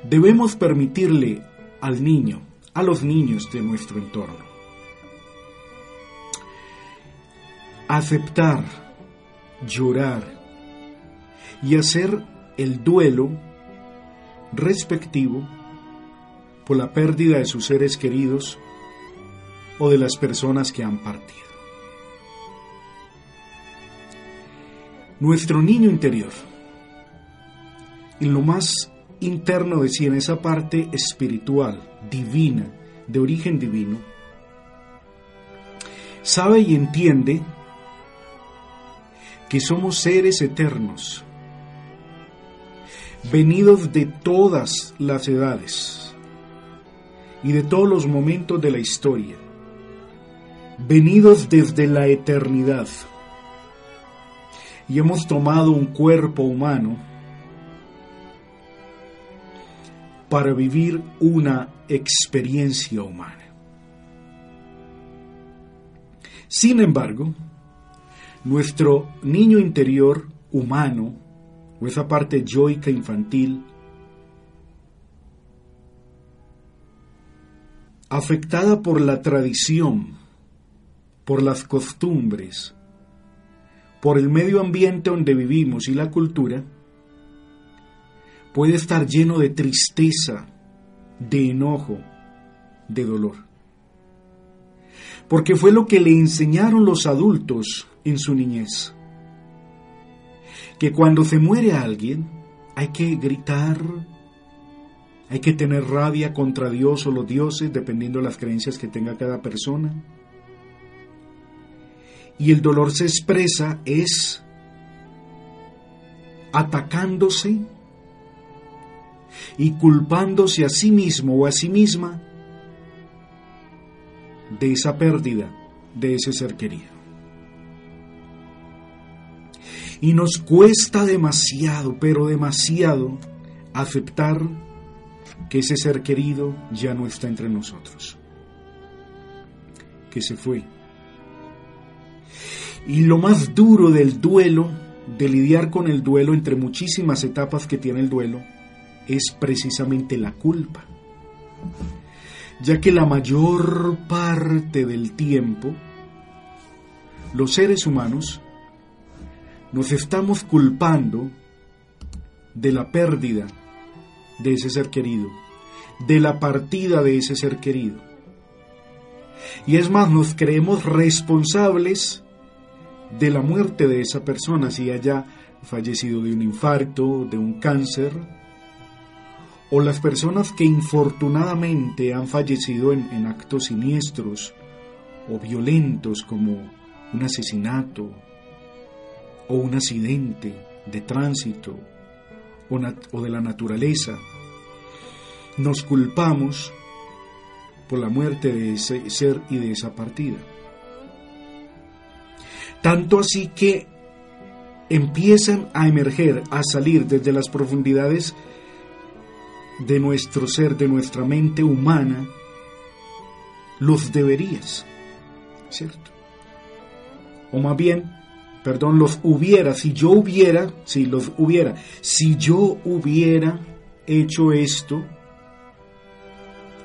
Debemos 0.02 0.56
permitirle 0.56 1.42
al 1.80 2.02
niño, 2.02 2.42
a 2.74 2.82
los 2.82 3.02
niños 3.02 3.50
de 3.52 3.60
nuestro 3.62 3.98
entorno, 3.98 4.44
aceptar, 7.88 8.64
llorar 9.66 10.22
y 11.62 11.76
hacer 11.76 12.22
el 12.56 12.84
duelo 12.84 13.30
respectivo 14.52 15.48
por 16.66 16.76
la 16.76 16.92
pérdida 16.92 17.38
de 17.38 17.46
sus 17.46 17.66
seres 17.66 17.96
queridos 17.96 18.58
o 19.78 19.90
de 19.90 19.98
las 19.98 20.16
personas 20.16 20.72
que 20.72 20.82
han 20.84 20.98
partido. 20.98 21.55
Nuestro 25.18 25.62
niño 25.62 25.88
interior, 25.88 26.32
en 28.20 28.34
lo 28.34 28.42
más 28.42 28.92
interno 29.20 29.82
de 29.82 29.88
sí, 29.88 30.06
en 30.06 30.14
esa 30.14 30.42
parte 30.42 30.88
espiritual, 30.92 31.80
divina, 32.10 32.70
de 33.06 33.20
origen 33.20 33.58
divino, 33.58 33.98
sabe 36.22 36.60
y 36.60 36.74
entiende 36.74 37.40
que 39.48 39.60
somos 39.60 39.98
seres 39.98 40.42
eternos, 40.42 41.24
venidos 43.32 43.92
de 43.92 44.06
todas 44.06 44.94
las 44.98 45.28
edades 45.28 46.14
y 47.42 47.52
de 47.52 47.62
todos 47.62 47.88
los 47.88 48.06
momentos 48.06 48.60
de 48.60 48.70
la 48.70 48.78
historia, 48.78 49.36
venidos 50.78 51.48
desde 51.48 51.86
la 51.86 52.06
eternidad, 52.08 52.88
y 54.88 54.98
hemos 54.98 55.26
tomado 55.26 55.72
un 55.72 55.86
cuerpo 55.86 56.42
humano 56.42 56.96
para 60.28 60.52
vivir 60.52 61.02
una 61.20 61.68
experiencia 61.88 63.02
humana. 63.02 63.44
Sin 66.48 66.80
embargo, 66.80 67.34
nuestro 68.44 69.08
niño 69.22 69.58
interior 69.58 70.28
humano, 70.52 71.14
o 71.80 71.86
esa 71.86 72.06
parte 72.06 72.44
yoica 72.44 72.90
infantil, 72.90 73.64
afectada 78.08 78.82
por 78.82 79.00
la 79.00 79.20
tradición, 79.22 80.16
por 81.24 81.42
las 81.42 81.64
costumbres, 81.64 82.75
por 84.06 84.18
el 84.18 84.28
medio 84.28 84.60
ambiente 84.60 85.10
donde 85.10 85.34
vivimos 85.34 85.88
y 85.88 85.92
la 85.92 86.12
cultura, 86.12 86.62
puede 88.54 88.76
estar 88.76 89.04
lleno 89.04 89.36
de 89.40 89.50
tristeza, 89.50 90.46
de 91.18 91.50
enojo, 91.50 91.98
de 92.86 93.04
dolor. 93.04 93.34
Porque 95.26 95.56
fue 95.56 95.72
lo 95.72 95.86
que 95.86 95.98
le 95.98 96.12
enseñaron 96.12 96.84
los 96.84 97.08
adultos 97.08 97.88
en 98.04 98.16
su 98.20 98.36
niñez. 98.36 98.94
Que 100.78 100.92
cuando 100.92 101.24
se 101.24 101.40
muere 101.40 101.72
alguien 101.72 102.30
hay 102.76 102.92
que 102.92 103.16
gritar, 103.16 103.80
hay 105.28 105.40
que 105.40 105.52
tener 105.52 105.82
rabia 105.82 106.32
contra 106.32 106.70
Dios 106.70 107.08
o 107.08 107.10
los 107.10 107.26
dioses, 107.26 107.72
dependiendo 107.72 108.20
de 108.20 108.26
las 108.26 108.36
creencias 108.36 108.78
que 108.78 108.86
tenga 108.86 109.16
cada 109.16 109.42
persona. 109.42 110.00
Y 112.38 112.52
el 112.52 112.60
dolor 112.60 112.92
se 112.92 113.04
expresa 113.04 113.80
es 113.84 114.42
atacándose 116.52 117.58
y 119.58 119.72
culpándose 119.72 120.64
a 120.64 120.68
sí 120.68 120.90
mismo 120.90 121.36
o 121.36 121.46
a 121.46 121.52
sí 121.52 121.68
misma 121.68 122.22
de 124.58 124.72
esa 124.72 124.96
pérdida 124.96 125.50
de 125.94 126.14
ese 126.14 126.32
ser 126.32 126.56
querido. 126.56 126.96
Y 130.00 130.12
nos 130.12 130.36
cuesta 130.38 131.06
demasiado, 131.06 131.98
pero 131.98 132.26
demasiado, 132.26 133.18
aceptar 133.72 134.42
que 135.48 135.60
ese 135.60 135.76
ser 135.76 136.02
querido 136.02 136.54
ya 136.70 136.94
no 136.94 137.06
está 137.06 137.28
entre 137.28 137.48
nosotros, 137.48 138.18
que 140.10 140.20
se 140.20 140.36
fue. 140.36 140.64
Y 142.88 143.02
lo 143.02 143.18
más 143.18 143.54
duro 143.54 143.90
del 143.90 144.20
duelo, 144.20 144.70
de 145.18 145.28
lidiar 145.28 145.70
con 145.70 145.88
el 145.88 146.02
duelo 146.02 146.34
entre 146.34 146.56
muchísimas 146.56 147.24
etapas 147.24 147.66
que 147.66 147.78
tiene 147.78 148.00
el 148.00 148.08
duelo, 148.08 148.42
es 149.08 149.34
precisamente 149.38 150.16
la 150.16 150.32
culpa, 150.32 150.84
ya 152.60 152.80
que 152.80 152.92
la 152.92 153.06
mayor 153.06 153.98
parte 154.08 154.84
del 154.84 155.12
tiempo 155.12 155.74
los 157.36 157.52
seres 157.52 157.86
humanos 157.86 158.40
nos 159.72 159.92
estamos 159.92 160.42
culpando 160.42 161.30
de 162.54 162.72
la 162.72 162.90
pérdida 162.90 163.46
de 164.38 164.54
ese 164.54 164.70
ser 164.70 164.88
querido, 164.88 165.28
de 166.06 166.20
la 166.20 166.40
partida 166.40 167.02
de 167.02 167.18
ese 167.18 167.36
ser 167.36 167.58
querido. 167.58 168.00
Y 169.66 169.76
es 169.76 169.90
más, 169.90 170.10
nos 170.10 170.34
creemos 170.34 170.84
responsables 170.84 172.22
de 173.18 173.30
la 173.30 173.40
muerte 173.40 173.86
de 173.86 174.00
esa 174.00 174.24
persona, 174.24 174.70
si 174.70 174.90
haya 174.90 175.24
fallecido 175.62 176.22
de 176.22 176.32
un 176.32 176.42
infarto, 176.42 177.24
de 177.24 177.38
un 177.38 177.60
cáncer, 177.60 178.12
o 179.70 179.80
las 179.80 180.00
personas 180.00 180.52
que 180.52 180.64
infortunadamente 180.64 182.14
han 182.14 182.28
fallecido 182.28 182.92
en, 182.92 183.26
actos 183.26 183.64
siniestros 183.64 184.54
o 185.28 185.38
violentos 185.40 186.22
como 186.22 186.70
un 187.12 187.22
asesinato 187.22 188.12
o 189.48 189.54
un 189.54 189.74
accidente 189.74 190.54
de 190.86 191.00
tránsito 191.00 191.76
o, 192.70 192.78
o 193.12 193.22
de 193.22 193.30
la 193.30 193.40
naturaleza, 193.40 194.16
nos 195.56 195.82
culpamos 195.82 196.72
por 197.88 197.98
la 197.98 198.08
muerte 198.08 198.52
de 198.52 198.74
ese 198.74 199.08
ser 199.10 199.40
y 199.50 199.56
de 199.56 199.72
esa 199.72 199.94
partida. 199.94 200.38
Tanto 202.86 203.18
así 203.18 203.48
que 203.48 203.84
empiezan 204.88 205.70
a 205.74 205.88
emerger, 205.88 206.44
a 206.52 206.62
salir 206.62 207.04
desde 207.04 207.32
las 207.32 207.48
profundidades 207.48 208.32
de 209.80 209.98
nuestro 209.98 210.46
ser, 210.46 210.76
de 210.76 210.86
nuestra 210.86 211.24
mente 211.24 211.64
humana, 211.64 212.24
los 213.80 214.12
deberías, 214.12 214.86
¿cierto? 215.68 216.12
O 217.50 217.58
más 217.58 217.76
bien, 217.76 218.04
perdón, 218.62 219.00
los 219.00 219.18
hubiera, 219.24 219.74
si 219.74 219.92
yo 219.92 220.10
hubiera, 220.10 220.70
si 220.84 221.06
los 221.06 221.32
hubiera, 221.38 221.74
si 222.02 222.36
yo 222.36 222.78
hubiera 222.84 223.58
hecho 224.06 224.52
esto, 224.52 225.04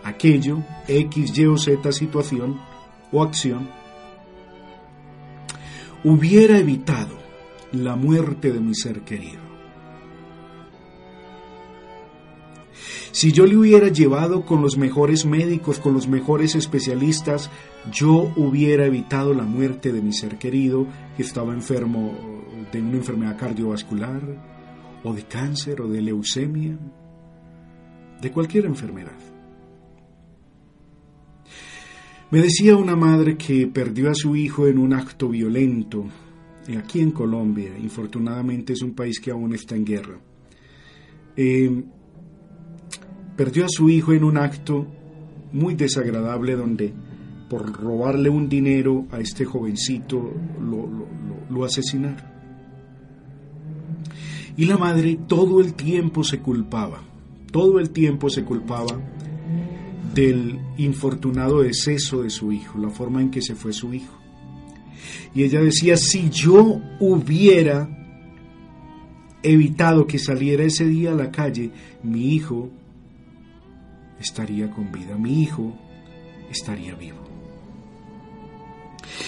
aquello, 0.04 0.64
X, 0.88 1.38
Y 1.38 1.46
o 1.46 1.60
Z 1.60 1.92
situación 1.92 2.60
o 3.12 3.22
acción, 3.22 3.81
hubiera 6.04 6.58
evitado 6.58 7.18
la 7.72 7.96
muerte 7.96 8.52
de 8.52 8.60
mi 8.60 8.76
ser 8.76 9.02
querido. 9.02 9.52
Si 13.12 13.34
yo 13.34 13.46
le 13.46 13.58
hubiera 13.58 13.90
llevado 13.90 14.46
con 14.46 14.62
los 14.62 14.78
mejores 14.78 15.26
médicos, 15.26 15.80
con 15.80 15.94
los 15.94 16.08
mejores 16.08 16.56
especialistas, 16.56 17.50
yo 17.92 18.32
hubiera 18.38 18.86
evitado 18.86 19.34
la 19.34 19.44
muerte 19.44 19.92
de 19.92 20.02
mi 20.02 20.14
ser 20.14 20.38
querido 20.38 20.88
que 21.18 21.24
estaba 21.24 21.54
enfermo 21.54 22.14
de 22.72 22.82
una 22.82 22.98
enfermedad 22.98 23.38
cardiovascular 23.38 24.22
o 25.04 25.14
de 25.14 25.24
cáncer 25.24 25.82
o 25.82 25.88
de 25.90 26.02
leucemia, 26.02 26.78
de 28.22 28.32
cualquier 28.32 28.66
enfermedad. 28.66 29.31
Me 32.32 32.42
decía 32.42 32.78
una 32.78 32.96
madre 32.96 33.36
que 33.36 33.68
perdió 33.68 34.10
a 34.10 34.16
su 34.16 34.38
hijo 34.38 34.66
en 34.66 34.78
un 34.78 34.94
acto 34.94 35.28
violento 35.28 36.06
aquí 36.78 37.02
en 37.02 37.12
Colombia. 37.12 37.78
Infortunadamente 37.78 38.72
es 38.72 38.82
un 38.82 38.94
país 38.94 39.20
que 39.20 39.32
aún 39.32 39.54
está 39.54 39.76
en 39.76 39.84
guerra. 39.84 40.18
Eh, 41.36 41.84
perdió 43.36 43.66
a 43.66 43.70
su 43.70 43.90
hijo 43.90 44.14
en 44.14 44.24
un 44.24 44.38
acto 44.38 44.88
muy 45.52 45.76
desagradable 45.76 46.56
donde 46.56 46.94
por 47.50 47.70
robarle 47.70 48.30
un 48.30 48.48
dinero 48.48 49.08
a 49.12 49.20
este 49.20 49.44
jovencito 49.44 50.34
lo, 51.50 51.66
asesinaron. 51.66 52.32
Y 54.56 54.66
la 54.68 54.78
madre 54.78 55.20
todo 55.28 55.60
el 55.60 55.74
tiempo 55.74 56.24
se 56.24 56.40
culpaba, 56.40 57.04
todo 57.52 57.78
el 57.80 57.90
tiempo 57.90 58.30
se 58.30 58.46
culpaba 58.46 59.02
del 60.14 60.60
infortunado 60.78 61.62
deceso 61.62 62.24
de 62.24 62.30
su 62.30 62.52
hijo, 62.52 62.78
la 62.78 62.90
forma 62.90 63.22
en 63.22 63.32
que 63.32 63.42
se 63.42 63.56
fue 63.56 63.74
su 63.74 63.94
hijo. 63.94 64.18
Y 65.34 65.44
ella 65.44 65.62
decía, 65.62 65.98
si 65.98 66.30
yo 66.30 66.82
hubiera 67.00 67.90
evitado 69.44 70.06
que 70.06 70.20
saliera 70.20 70.64
ese 70.64 70.86
día 70.86 71.12
a 71.12 71.16
la 71.16 71.32
calle, 71.32 71.72
mi 72.04 72.34
hijo 72.36 72.70
estaría 74.20 74.70
con 74.70 74.92
vida, 74.92 75.18
mi 75.18 75.42
hijo 75.42 75.76
estaría 76.50 76.94
vivo. 76.96 77.20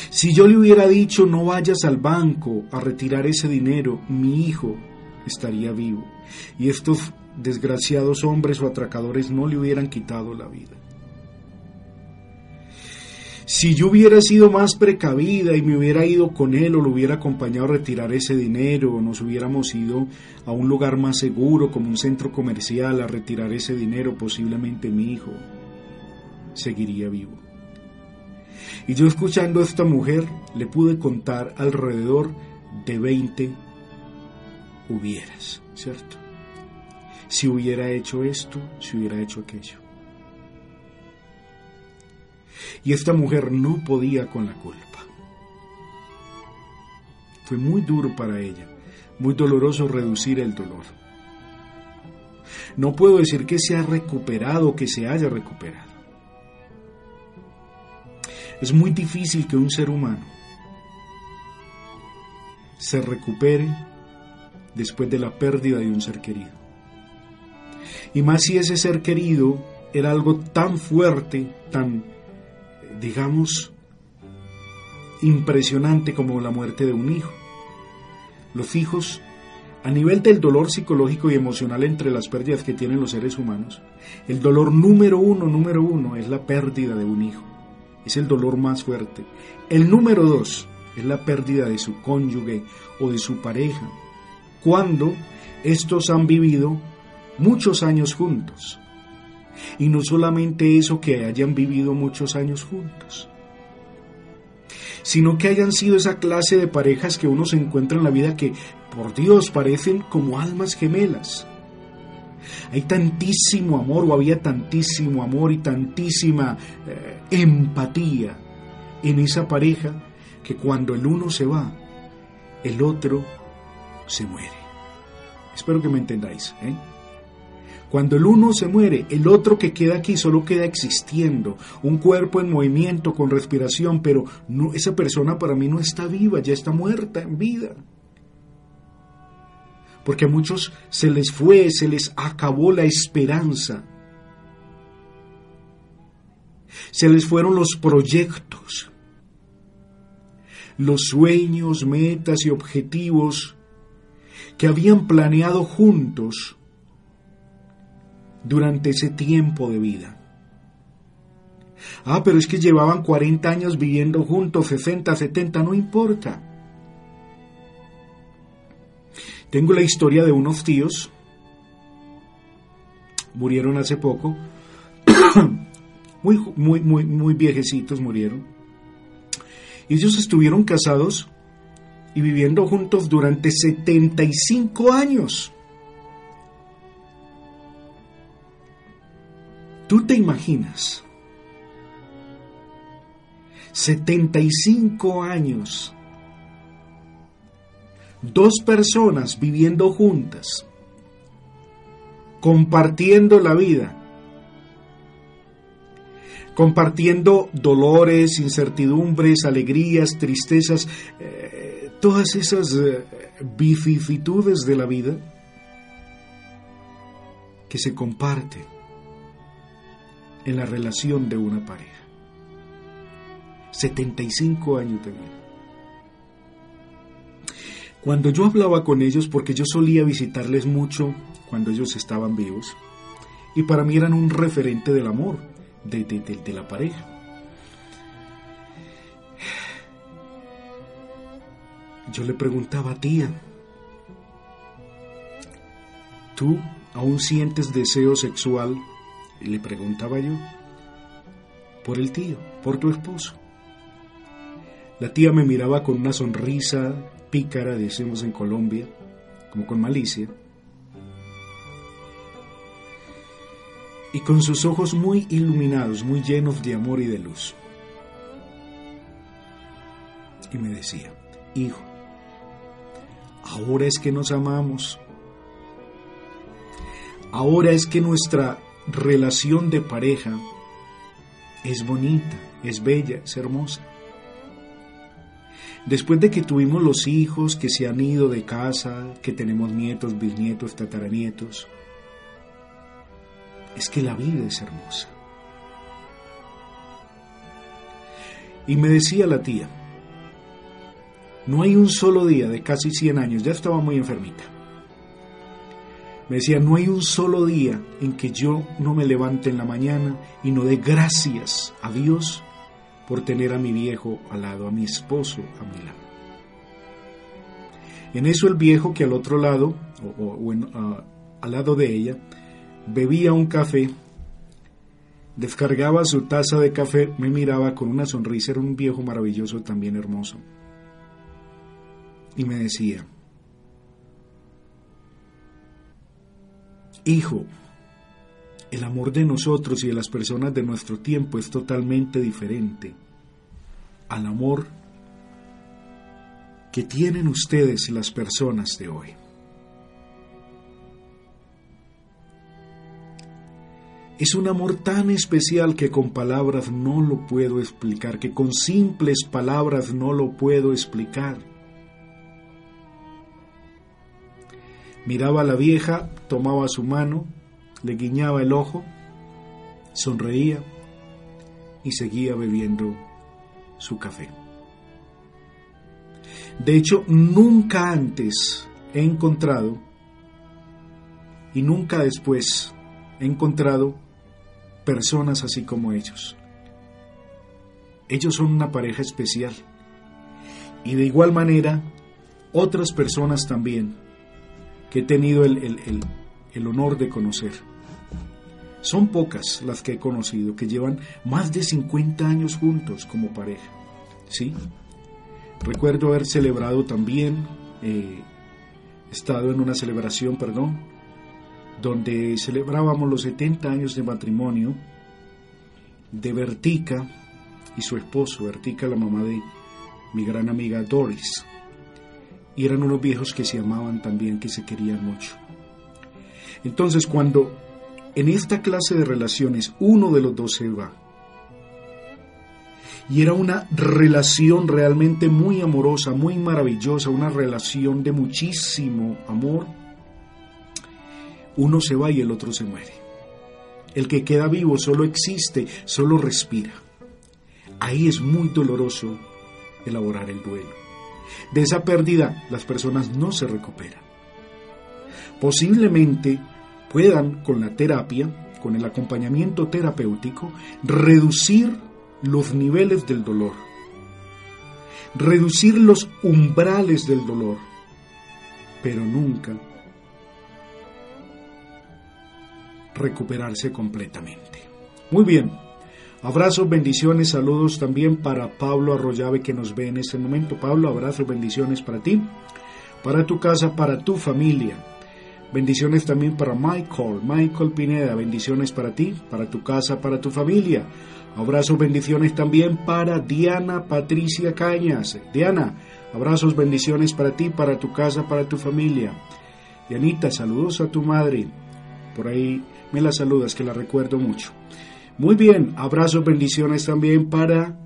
Si 0.09 0.33
yo 0.33 0.47
le 0.47 0.57
hubiera 0.57 0.87
dicho 0.87 1.25
no 1.25 1.45
vayas 1.45 1.83
al 1.85 1.97
banco 1.97 2.65
a 2.71 2.79
retirar 2.79 3.25
ese 3.25 3.47
dinero, 3.47 3.99
mi 4.09 4.45
hijo 4.45 4.75
estaría 5.25 5.71
vivo 5.71 6.05
y 6.59 6.69
estos 6.69 7.13
desgraciados 7.37 8.23
hombres 8.23 8.61
o 8.61 8.67
atracadores 8.67 9.31
no 9.31 9.47
le 9.47 9.57
hubieran 9.57 9.89
quitado 9.89 10.33
la 10.33 10.47
vida. 10.47 10.75
Si 13.45 13.75
yo 13.75 13.87
hubiera 13.89 14.21
sido 14.21 14.49
más 14.49 14.75
precavida 14.75 15.55
y 15.55 15.61
me 15.61 15.77
hubiera 15.77 16.05
ido 16.05 16.29
con 16.33 16.53
él 16.53 16.75
o 16.75 16.81
lo 16.81 16.89
hubiera 16.89 17.15
acompañado 17.15 17.65
a 17.65 17.71
retirar 17.71 18.13
ese 18.13 18.35
dinero 18.35 18.95
o 18.95 19.01
nos 19.01 19.21
hubiéramos 19.21 19.75
ido 19.75 20.07
a 20.45 20.51
un 20.51 20.69
lugar 20.69 20.97
más 20.97 21.19
seguro 21.19 21.69
como 21.69 21.89
un 21.89 21.97
centro 21.97 22.31
comercial 22.31 23.01
a 23.01 23.07
retirar 23.07 23.51
ese 23.51 23.75
dinero, 23.75 24.17
posiblemente 24.17 24.89
mi 24.89 25.11
hijo 25.11 25.31
seguiría 26.53 27.09
vivo. 27.09 27.37
Y 28.87 28.95
yo 28.95 29.07
escuchando 29.07 29.59
a 29.59 29.63
esta 29.63 29.83
mujer 29.83 30.25
le 30.55 30.65
pude 30.65 30.97
contar 30.97 31.53
alrededor 31.57 32.31
de 32.85 32.97
20 32.97 33.51
hubieras, 34.89 35.61
¿cierto? 35.75 36.22
Si 37.33 37.47
hubiera 37.47 37.89
hecho 37.89 38.23
esto, 38.23 38.59
si 38.79 38.95
hubiera 38.95 39.19
hecho 39.19 39.39
aquello. 39.39 39.79
Y 42.83 42.93
esta 42.93 43.11
mujer 43.11 43.51
no 43.51 43.83
podía 43.83 44.27
con 44.27 44.45
la 44.45 44.53
culpa. 44.53 44.99
Fue 47.45 47.57
muy 47.57 47.81
duro 47.81 48.15
para 48.15 48.39
ella, 48.39 48.67
muy 49.17 49.33
doloroso 49.33 49.87
reducir 49.87 50.39
el 50.39 50.53
dolor. 50.53 50.83
No 52.77 52.95
puedo 52.95 53.17
decir 53.17 53.47
que 53.47 53.57
se 53.57 53.75
ha 53.75 53.81
recuperado, 53.81 54.75
que 54.75 54.85
se 54.85 55.07
haya 55.07 55.27
recuperado. 55.27 55.91
Es 58.61 58.71
muy 58.71 58.91
difícil 58.91 59.47
que 59.47 59.57
un 59.57 59.71
ser 59.71 59.89
humano 59.89 60.23
se 62.77 63.01
recupere 63.01 63.75
después 64.75 65.09
de 65.09 65.17
la 65.17 65.31
pérdida 65.31 65.79
de 65.79 65.87
un 65.87 65.99
ser 65.99 66.21
querido. 66.21 66.62
Y 68.13 68.21
más 68.21 68.43
si 68.43 68.57
ese 68.57 68.77
ser 68.77 69.01
querido 69.01 69.57
era 69.93 70.11
algo 70.11 70.37
tan 70.37 70.77
fuerte, 70.77 71.47
tan, 71.71 72.03
digamos, 72.99 73.71
impresionante 75.21 76.13
como 76.13 76.41
la 76.41 76.51
muerte 76.51 76.85
de 76.85 76.93
un 76.93 77.11
hijo. 77.11 77.31
Los 78.53 78.75
hijos, 78.75 79.21
a 79.83 79.91
nivel 79.91 80.21
del 80.21 80.39
dolor 80.39 80.71
psicológico 80.71 81.31
y 81.31 81.35
emocional 81.35 81.83
entre 81.83 82.11
las 82.11 82.27
pérdidas 82.27 82.63
que 82.63 82.73
tienen 82.73 82.99
los 82.99 83.11
seres 83.11 83.37
humanos, 83.37 83.81
el 84.27 84.41
dolor 84.41 84.71
número 84.71 85.19
uno, 85.19 85.45
número 85.45 85.81
uno, 85.81 86.15
es 86.15 86.27
la 86.27 86.45
pérdida 86.45 86.95
de 86.95 87.05
un 87.05 87.23
hijo 87.23 87.53
es 88.05 88.17
el 88.17 88.27
dolor 88.27 88.57
más 88.57 88.83
fuerte. 88.83 89.23
El 89.69 89.89
número 89.89 90.23
dos 90.23 90.67
es 90.95 91.05
la 91.05 91.17
pérdida 91.17 91.67
de 91.67 91.77
su 91.77 92.01
cónyuge 92.01 92.63
o 92.99 93.11
de 93.11 93.17
su 93.17 93.37
pareja, 93.41 93.89
cuando 94.63 95.13
estos 95.63 96.09
han 96.09 96.27
vivido 96.27 96.77
muchos 97.37 97.83
años 97.83 98.13
juntos. 98.13 98.79
Y 99.77 99.89
no 99.89 100.01
solamente 100.03 100.77
eso 100.77 100.99
que 100.99 101.25
hayan 101.25 101.53
vivido 101.55 101.93
muchos 101.93 102.35
años 102.35 102.63
juntos, 102.63 103.29
sino 105.03 105.37
que 105.37 105.47
hayan 105.47 105.71
sido 105.71 105.95
esa 105.95 106.19
clase 106.19 106.57
de 106.57 106.67
parejas 106.67 107.17
que 107.17 107.27
uno 107.27 107.45
se 107.45 107.57
encuentra 107.57 107.97
en 107.97 108.03
la 108.03 108.09
vida 108.09 108.35
que, 108.35 108.53
por 108.95 109.13
Dios, 109.13 109.51
parecen 109.51 110.01
como 110.01 110.39
almas 110.39 110.75
gemelas 110.75 111.47
hay 112.71 112.81
tantísimo 112.81 113.77
amor 113.77 114.05
o 114.05 114.13
había 114.13 114.41
tantísimo 114.41 115.23
amor 115.23 115.51
y 115.51 115.59
tantísima 115.59 116.57
eh, 116.87 117.19
empatía 117.31 118.37
en 119.01 119.19
esa 119.19 119.47
pareja 119.47 119.93
que 120.43 120.55
cuando 120.55 120.93
el 120.95 121.05
uno 121.05 121.29
se 121.29 121.45
va, 121.45 121.71
el 122.63 122.81
otro 122.81 123.23
se 124.07 124.25
muere. 124.25 124.49
Espero 125.55 125.81
que 125.81 125.89
me 125.89 125.99
entendáis. 125.99 126.55
¿eh? 126.61 126.73
Cuando 127.93 128.15
el 128.15 128.25
uno 128.25 128.53
se 128.53 128.65
muere, 128.65 129.05
el 129.11 129.27
otro 129.27 129.59
que 129.59 129.71
queda 129.71 129.97
aquí 129.97 130.17
solo 130.17 130.43
queda 130.43 130.65
existiendo, 130.65 131.59
un 131.83 131.99
cuerpo 131.99 132.41
en 132.41 132.49
movimiento, 132.49 133.13
con 133.13 133.29
respiración, 133.29 134.01
pero 134.01 134.23
no, 134.47 134.73
esa 134.73 134.95
persona 134.95 135.37
para 135.37 135.53
mí 135.53 135.67
no 135.67 135.79
está 135.79 136.07
viva, 136.07 136.39
ya 136.39 136.53
está 136.53 136.71
muerta 136.71 137.21
en 137.21 137.37
vida 137.37 137.75
porque 140.03 140.25
a 140.25 140.27
muchos 140.27 140.73
se 140.89 141.11
les 141.11 141.31
fue, 141.31 141.69
se 141.69 141.87
les 141.87 142.11
acabó 142.15 142.71
la 142.71 142.83
esperanza. 142.83 143.85
Se 146.89 147.07
les 147.09 147.27
fueron 147.27 147.53
los 147.53 147.77
proyectos, 147.79 148.91
los 150.79 151.03
sueños, 151.09 151.85
metas 151.85 152.39
y 152.43 152.49
objetivos 152.49 153.55
que 154.57 154.65
habían 154.65 155.05
planeado 155.05 155.63
juntos 155.63 156.57
durante 158.43 158.91
ese 158.91 159.09
tiempo 159.09 159.69
de 159.69 159.79
vida. 159.79 160.19
Ah, 162.05 162.23
pero 162.23 162.37
es 162.37 162.47
que 162.47 162.59
llevaban 162.59 163.03
40 163.03 163.49
años 163.49 163.77
viviendo 163.77 164.23
juntos, 164.23 164.67
60, 164.67 165.15
70, 165.15 165.63
no 165.63 165.73
importa. 165.73 166.41
Tengo 169.49 169.73
la 169.73 169.81
historia 169.81 170.23
de 170.25 170.31
unos 170.31 170.63
tíos, 170.63 171.11
murieron 173.35 173.77
hace 173.77 173.97
poco, 173.97 174.35
muy, 176.23 176.39
muy, 176.55 176.81
muy, 176.81 177.05
muy 177.05 177.33
viejecitos 177.35 178.01
murieron. 178.01 178.45
Ellos 179.89 180.17
estuvieron 180.17 180.63
casados 180.63 181.29
y 182.15 182.21
viviendo 182.21 182.65
juntos 182.67 183.09
durante 183.09 183.51
75 183.51 184.91
años. 184.91 185.52
¿Tú 189.93 190.07
te 190.07 190.15
imaginas? 190.15 191.03
75 193.73 195.21
años 195.21 195.93
dos 198.23 198.53
personas 198.65 199.39
viviendo 199.39 199.93
juntas, 199.93 200.65
compartiendo 202.41 203.39
la 203.39 203.53
vida, 203.53 203.95
compartiendo 206.55 207.51
dolores, 207.53 208.39
incertidumbres, 208.39 209.45
alegrías, 209.45 210.17
tristezas, 210.17 210.87
eh, 211.19 211.91
todas 212.01 212.33
esas 212.33 212.73
eh, 212.73 213.05
vicisitudes 213.55 214.61
de 214.65 214.75
la 214.75 214.87
vida 214.87 215.17
que 217.69 217.77
se 217.77 217.93
comparten 217.93 218.72
en 220.45 220.55
la 220.55 220.65
relación 220.65 221.29
de 221.29 221.37
una 221.37 221.65
pareja. 221.65 222.03
75 223.71 224.77
años 224.77 225.05
de. 225.05 225.13
Cuando 228.01 228.29
yo 228.31 228.45
hablaba 228.45 228.83
con 228.83 229.01
ellos, 229.01 229.27
porque 229.27 229.53
yo 229.53 229.63
solía 229.65 230.03
visitarles 230.03 230.65
mucho 230.65 231.13
cuando 231.49 231.71
ellos 231.71 231.95
estaban 231.95 232.35
vivos, 232.35 232.75
y 233.55 233.63
para 233.63 233.83
mí 233.83 233.95
eran 233.95 234.13
un 234.13 234.29
referente 234.29 234.91
del 234.91 235.07
amor, 235.07 235.37
de, 235.85 236.03
de, 236.03 236.53
la 236.53 236.67
pareja. 236.67 237.07
Yo 242.11 242.23
le 242.23 242.33
preguntaba, 242.33 242.95
tía, 242.95 243.29
¿tú 246.35 246.59
aún 246.93 247.19
sientes 247.19 247.73
deseo 247.73 248.15
sexual? 248.15 248.75
Y 249.43 249.47
le 249.47 249.59
preguntaba 249.59 250.19
yo, 250.19 250.31
por 251.83 251.99
el 251.99 252.11
tío, 252.11 252.37
por 252.63 252.77
tu 252.77 252.89
esposo. 252.89 253.33
La 254.99 255.13
tía 255.13 255.33
me 255.33 255.43
miraba 255.43 255.83
con 255.83 255.99
una 255.99 256.13
sonrisa 256.13 256.95
pícara, 257.29 257.75
decimos 257.75 258.23
en 258.23 258.31
Colombia, 258.31 258.87
como 259.51 259.67
con 259.67 259.81
malicia, 259.81 260.29
y 264.13 264.19
con 264.19 264.41
sus 264.41 264.63
ojos 264.63 264.93
muy 264.93 265.25
iluminados, 265.29 266.03
muy 266.03 266.21
llenos 266.21 266.61
de 266.61 266.75
amor 266.75 267.01
y 267.01 267.07
de 267.07 267.17
luz. 267.17 267.55
Y 270.53 270.57
me 270.59 270.69
decía, 270.69 271.11
hijo, 271.55 271.81
ahora 273.43 273.87
es 273.87 273.97
que 273.97 274.11
nos 274.11 274.31
amamos, 274.31 274.99
ahora 277.31 277.71
es 277.71 277.87
que 277.87 277.99
nuestra 277.99 278.59
relación 278.87 279.69
de 279.69 279.81
pareja 279.81 280.37
es 281.63 281.85
bonita, 281.85 282.37
es 282.63 282.83
bella, 282.83 283.21
es 283.23 283.37
hermosa. 283.37 283.81
Después 285.85 286.19
de 286.19 286.31
que 286.31 286.41
tuvimos 286.41 286.81
los 286.81 287.07
hijos 287.07 287.55
que 287.55 287.69
se 287.69 287.87
han 287.87 287.99
ido 287.99 288.29
de 288.29 288.43
casa, 288.43 289.13
que 289.21 289.33
tenemos 289.33 289.71
nietos, 289.71 290.17
bisnietos, 290.17 290.75
tataranietos, 290.75 291.67
es 293.75 293.89
que 293.89 294.01
la 294.01 294.15
vida 294.15 294.45
es 294.45 294.61
hermosa. 294.61 295.09
Y 298.65 298.77
me 298.77 298.87
decía 298.87 299.27
la 299.27 299.41
tía, 299.41 299.67
no 301.47 301.63
hay 301.63 301.75
un 301.75 301.89
solo 301.89 302.25
día 302.25 302.47
de 302.47 302.61
casi 302.63 302.91
100 302.91 303.17
años, 303.17 303.43
ya 303.43 303.51
estaba 303.51 303.79
muy 303.79 303.97
enfermita. 303.97 304.52
Me 306.29 306.37
decía, 306.37 306.59
no 306.59 306.75
hay 306.75 306.87
un 306.87 307.01
solo 307.01 307.45
día 307.45 307.81
en 308.01 308.13
que 308.13 308.31
yo 308.31 308.65
no 308.79 308.93
me 308.93 309.05
levante 309.05 309.49
en 309.49 309.57
la 309.57 309.65
mañana 309.65 310.17
y 310.43 310.51
no 310.51 310.63
dé 310.63 310.77
gracias 310.77 311.73
a 311.81 311.91
Dios 311.91 312.43
por 313.07 313.21
tener 313.25 313.53
a 313.53 313.59
mi 313.59 313.71
viejo 313.71 314.19
al 314.31 314.41
lado, 314.41 314.67
a 314.67 314.71
mi 314.71 314.85
esposo 314.85 315.41
a 315.59 315.63
mi 315.65 315.83
lado. 315.83 316.03
En 318.13 318.25
eso 318.25 318.47
el 318.47 318.55
viejo 318.55 318.93
que 318.93 319.03
al 319.03 319.13
otro 319.13 319.37
lado, 319.37 319.75
o, 320.19 320.53
al 321.41 321.51
lado 321.51 321.75
de 321.75 321.93
ella, 321.93 322.17
bebía 322.87 323.33
un 323.33 323.47
café, 323.47 323.89
descargaba 325.35 326.05
su 326.05 326.21
taza 326.23 326.59
de 326.59 326.71
café, 326.71 327.11
me 327.17 327.29
miraba 327.29 327.73
con 327.73 327.89
una 327.89 328.05
sonrisa, 328.05 328.51
era 328.51 328.61
un 328.61 328.75
viejo 328.75 329.01
maravilloso, 329.01 329.61
también 329.61 329.95
hermoso, 329.95 330.37
y 332.35 332.45
me 332.45 332.55
decía, 332.55 333.05
Hijo, 337.05 337.45
el 338.71 338.83
amor 338.83 339.11
de 339.11 339.25
nosotros 339.25 339.83
y 339.83 339.87
de 339.87 339.93
las 339.93 340.09
personas 340.09 340.53
de 340.53 340.63
nuestro 340.63 340.99
tiempo 340.99 341.37
es 341.37 341.49
totalmente 341.49 342.19
diferente 342.19 342.95
al 344.09 344.25
amor 344.25 344.67
que 346.71 346.83
tienen 346.83 347.27
ustedes 347.27 347.89
las 347.89 348.09
personas 348.09 348.77
de 348.79 348.89
hoy. 348.89 349.09
Es 354.17 354.35
un 354.35 354.47
amor 354.47 354.75
tan 354.75 355.09
especial 355.09 355.75
que 355.75 355.91
con 355.91 356.11
palabras 356.11 356.71
no 356.71 357.01
lo 357.01 357.27
puedo 357.27 357.59
explicar, 357.59 358.19
que 358.19 358.31
con 358.31 358.53
simples 358.53 359.23
palabras 359.29 359.93
no 359.93 360.13
lo 360.13 360.31
puedo 360.31 360.71
explicar. 360.71 361.52
Miraba 365.05 365.41
a 365.41 365.43
la 365.43 365.55
vieja, 365.55 366.09
tomaba 366.27 366.67
su 366.67 366.83
mano, 366.83 367.25
le 367.83 367.95
guiñaba 367.95 368.41
el 368.41 368.53
ojo, 368.53 368.83
sonreía 369.93 370.63
y 371.83 371.91
seguía 371.91 372.35
bebiendo 372.35 372.95
su 373.77 373.99
café. 373.99 374.29
De 376.63 376.75
hecho, 376.75 377.03
nunca 377.07 377.91
antes 377.91 378.67
he 378.93 379.01
encontrado 379.01 379.77
y 381.53 381.61
nunca 381.61 381.99
después 381.99 382.73
he 383.19 383.25
encontrado 383.25 383.95
personas 384.85 385.43
así 385.43 385.63
como 385.63 385.91
ellos. 385.91 386.37
Ellos 388.09 388.35
son 388.35 388.47
una 388.47 388.71
pareja 388.71 389.01
especial. 389.01 389.53
Y 390.83 390.95
de 390.95 391.05
igual 391.05 391.31
manera, 391.31 391.81
otras 392.51 392.91
personas 392.91 393.47
también 393.47 393.95
que 394.93 394.99
he 394.99 395.03
tenido 395.03 395.43
el, 395.43 396.67
honor 396.67 396.99
de 396.99 397.09
conocer. 397.09 397.51
Son 398.81 399.07
pocas 399.07 399.63
las 399.63 399.81
que 399.81 399.93
he 399.93 399.97
conocido 399.97 400.55
que 400.55 400.67
llevan 400.67 400.99
más 401.25 401.51
de 401.51 401.63
50 401.63 402.27
años 402.27 402.57
juntos 402.57 403.07
como 403.07 403.33
pareja. 403.33 403.71
¿Sí? 404.29 404.53
Recuerdo 405.65 406.09
haber 406.09 406.27
celebrado 406.27 406.85
también, 406.85 407.47
eh, 407.81 408.21
estado 409.11 409.51
en 409.51 409.61
una 409.61 409.73
celebración, 409.73 410.35
perdón, 410.35 410.79
donde 411.81 412.37
celebrábamos 412.37 413.09
los 413.09 413.23
70 413.23 413.71
años 413.71 413.95
de 413.95 414.03
matrimonio 414.03 414.75
de 416.11 416.33
Vertica 416.33 417.09
y 417.75 417.81
su 417.81 417.97
esposo, 417.97 418.45
Vertica, 418.45 418.85
la 418.85 418.95
mamá 418.95 419.23
de 419.23 419.41
mi 420.13 420.23
gran 420.23 420.49
amiga 420.49 420.83
Doris 420.83 421.43
y 422.55 422.65
eran 422.65 422.83
unos 422.83 423.01
viejos 423.01 423.33
que 423.33 423.45
se 423.45 423.59
amaban 423.59 424.01
también, 424.01 424.39
que 424.39 424.49
se 424.49 424.65
querían 424.65 425.03
mucho. 425.03 425.35
Entonces, 426.63 427.07
cuando 427.07 427.57
en 428.15 428.29
esta 428.29 428.61
clase 428.61 428.95
de 428.95 429.05
relaciones 429.05 429.73
uno 429.79 430.11
de 430.11 430.21
los 430.21 430.35
dos 430.35 430.55
se 430.55 430.69
va, 430.69 430.91
y 433.09 433.21
era 433.21 433.33
una 433.33 433.67
relación 433.71 434.67
realmente 434.67 435.27
muy 435.27 435.61
amorosa, 435.61 436.11
muy 436.11 436.37
maravillosa, 436.37 437.09
una 437.09 437.29
relación 437.29 438.01
de 438.01 438.11
muchísimo 438.11 439.17
amor, 439.27 439.65
uno 441.57 441.81
se 441.81 441.95
va 441.95 442.11
y 442.11 442.21
el 442.21 442.31
otro 442.31 442.53
se 442.53 442.63
muere. 442.63 442.93
El 443.93 444.07
que 444.07 444.23
queda 444.23 444.47
vivo 444.47 444.77
solo 444.77 445.03
existe, 445.03 445.67
solo 445.85 446.17
respira. 446.17 446.73
Ahí 447.79 448.07
es 448.07 448.21
muy 448.21 448.49
doloroso 448.49 449.17
elaborar 449.85 450.29
el 450.29 450.41
duelo. 450.41 450.82
De 451.51 451.61
esa 451.61 451.83
pérdida 451.83 452.43
las 452.49 452.65
personas 452.65 453.09
no 453.15 453.31
se 453.31 453.47
recuperan. 453.47 454.01
Posiblemente 455.39 456.39
puedan 456.89 457.43
con 457.43 457.59
la 457.59 457.75
terapia, 457.75 458.55
con 458.61 458.75
el 458.75 458.85
acompañamiento 458.85 459.67
terapéutico, 459.67 460.51
reducir 460.83 461.75
los 462.21 462.53
niveles 462.53 463.05
del 463.05 463.23
dolor, 463.23 463.53
reducir 465.15 465.77
los 465.77 466.09
umbrales 466.23 467.05
del 467.05 467.25
dolor, 467.25 467.57
pero 468.81 469.03
nunca 469.03 469.53
recuperarse 472.95 473.71
completamente. 473.71 474.61
Muy 475.11 475.25
bien, 475.25 475.51
Abrazos, 476.23 476.69
bendiciones, 476.69 477.31
saludos 477.31 477.77
también 477.79 478.15
para 478.15 478.47
Pablo 478.47 478.93
Arroyave 478.93 479.41
que 479.41 479.53
nos 479.53 479.75
ve 479.75 479.89
en 479.89 479.97
este 479.97 480.17
momento. 480.17 480.55
Pablo, 480.55 480.87
abrazos, 480.87 481.27
bendiciones 481.27 481.81
para 481.81 481.99
ti, 481.99 482.21
para 483.03 483.25
tu 483.25 483.41
casa, 483.41 483.75
para 483.75 483.97
tu 483.97 484.15
familia. 484.15 484.77
Bendiciones 485.53 486.05
también 486.05 486.37
para 486.37 486.55
Michael, 486.55 487.19
Michael 487.21 487.71
Pineda, 487.71 488.15
bendiciones 488.15 488.71
para 488.71 488.95
ti, 488.95 489.13
para 489.29 489.49
tu 489.49 489.63
casa, 489.63 489.99
para 489.99 490.21
tu 490.21 490.31
familia. 490.31 490.85
Abrazos, 491.35 491.77
bendiciones 491.77 492.33
también 492.33 492.77
para 492.77 493.19
Diana 493.19 493.83
Patricia 493.83 494.53
Cañas. 494.53 495.19
Diana, 495.33 495.73
abrazos, 496.13 496.55
bendiciones 496.55 497.11
para 497.11 497.35
ti, 497.35 497.49
para 497.49 497.77
tu 497.77 497.91
casa, 497.91 498.25
para 498.29 498.47
tu 498.47 498.55
familia. 498.55 499.11
Dianita, 499.89 500.31
saludos 500.31 500.79
a 500.79 500.87
tu 500.87 501.01
madre. 501.01 501.47
Por 502.15 502.29
ahí 502.29 502.63
me 502.93 503.01
la 503.01 503.11
saludas, 503.11 503.53
que 503.55 503.65
la 503.65 503.73
recuerdo 503.73 504.17
mucho. 504.17 504.53
Muy 505.17 505.35
bien, 505.35 505.73
abrazos, 505.77 506.25
bendiciones 506.25 506.85
también 506.85 507.29
para 507.29 507.77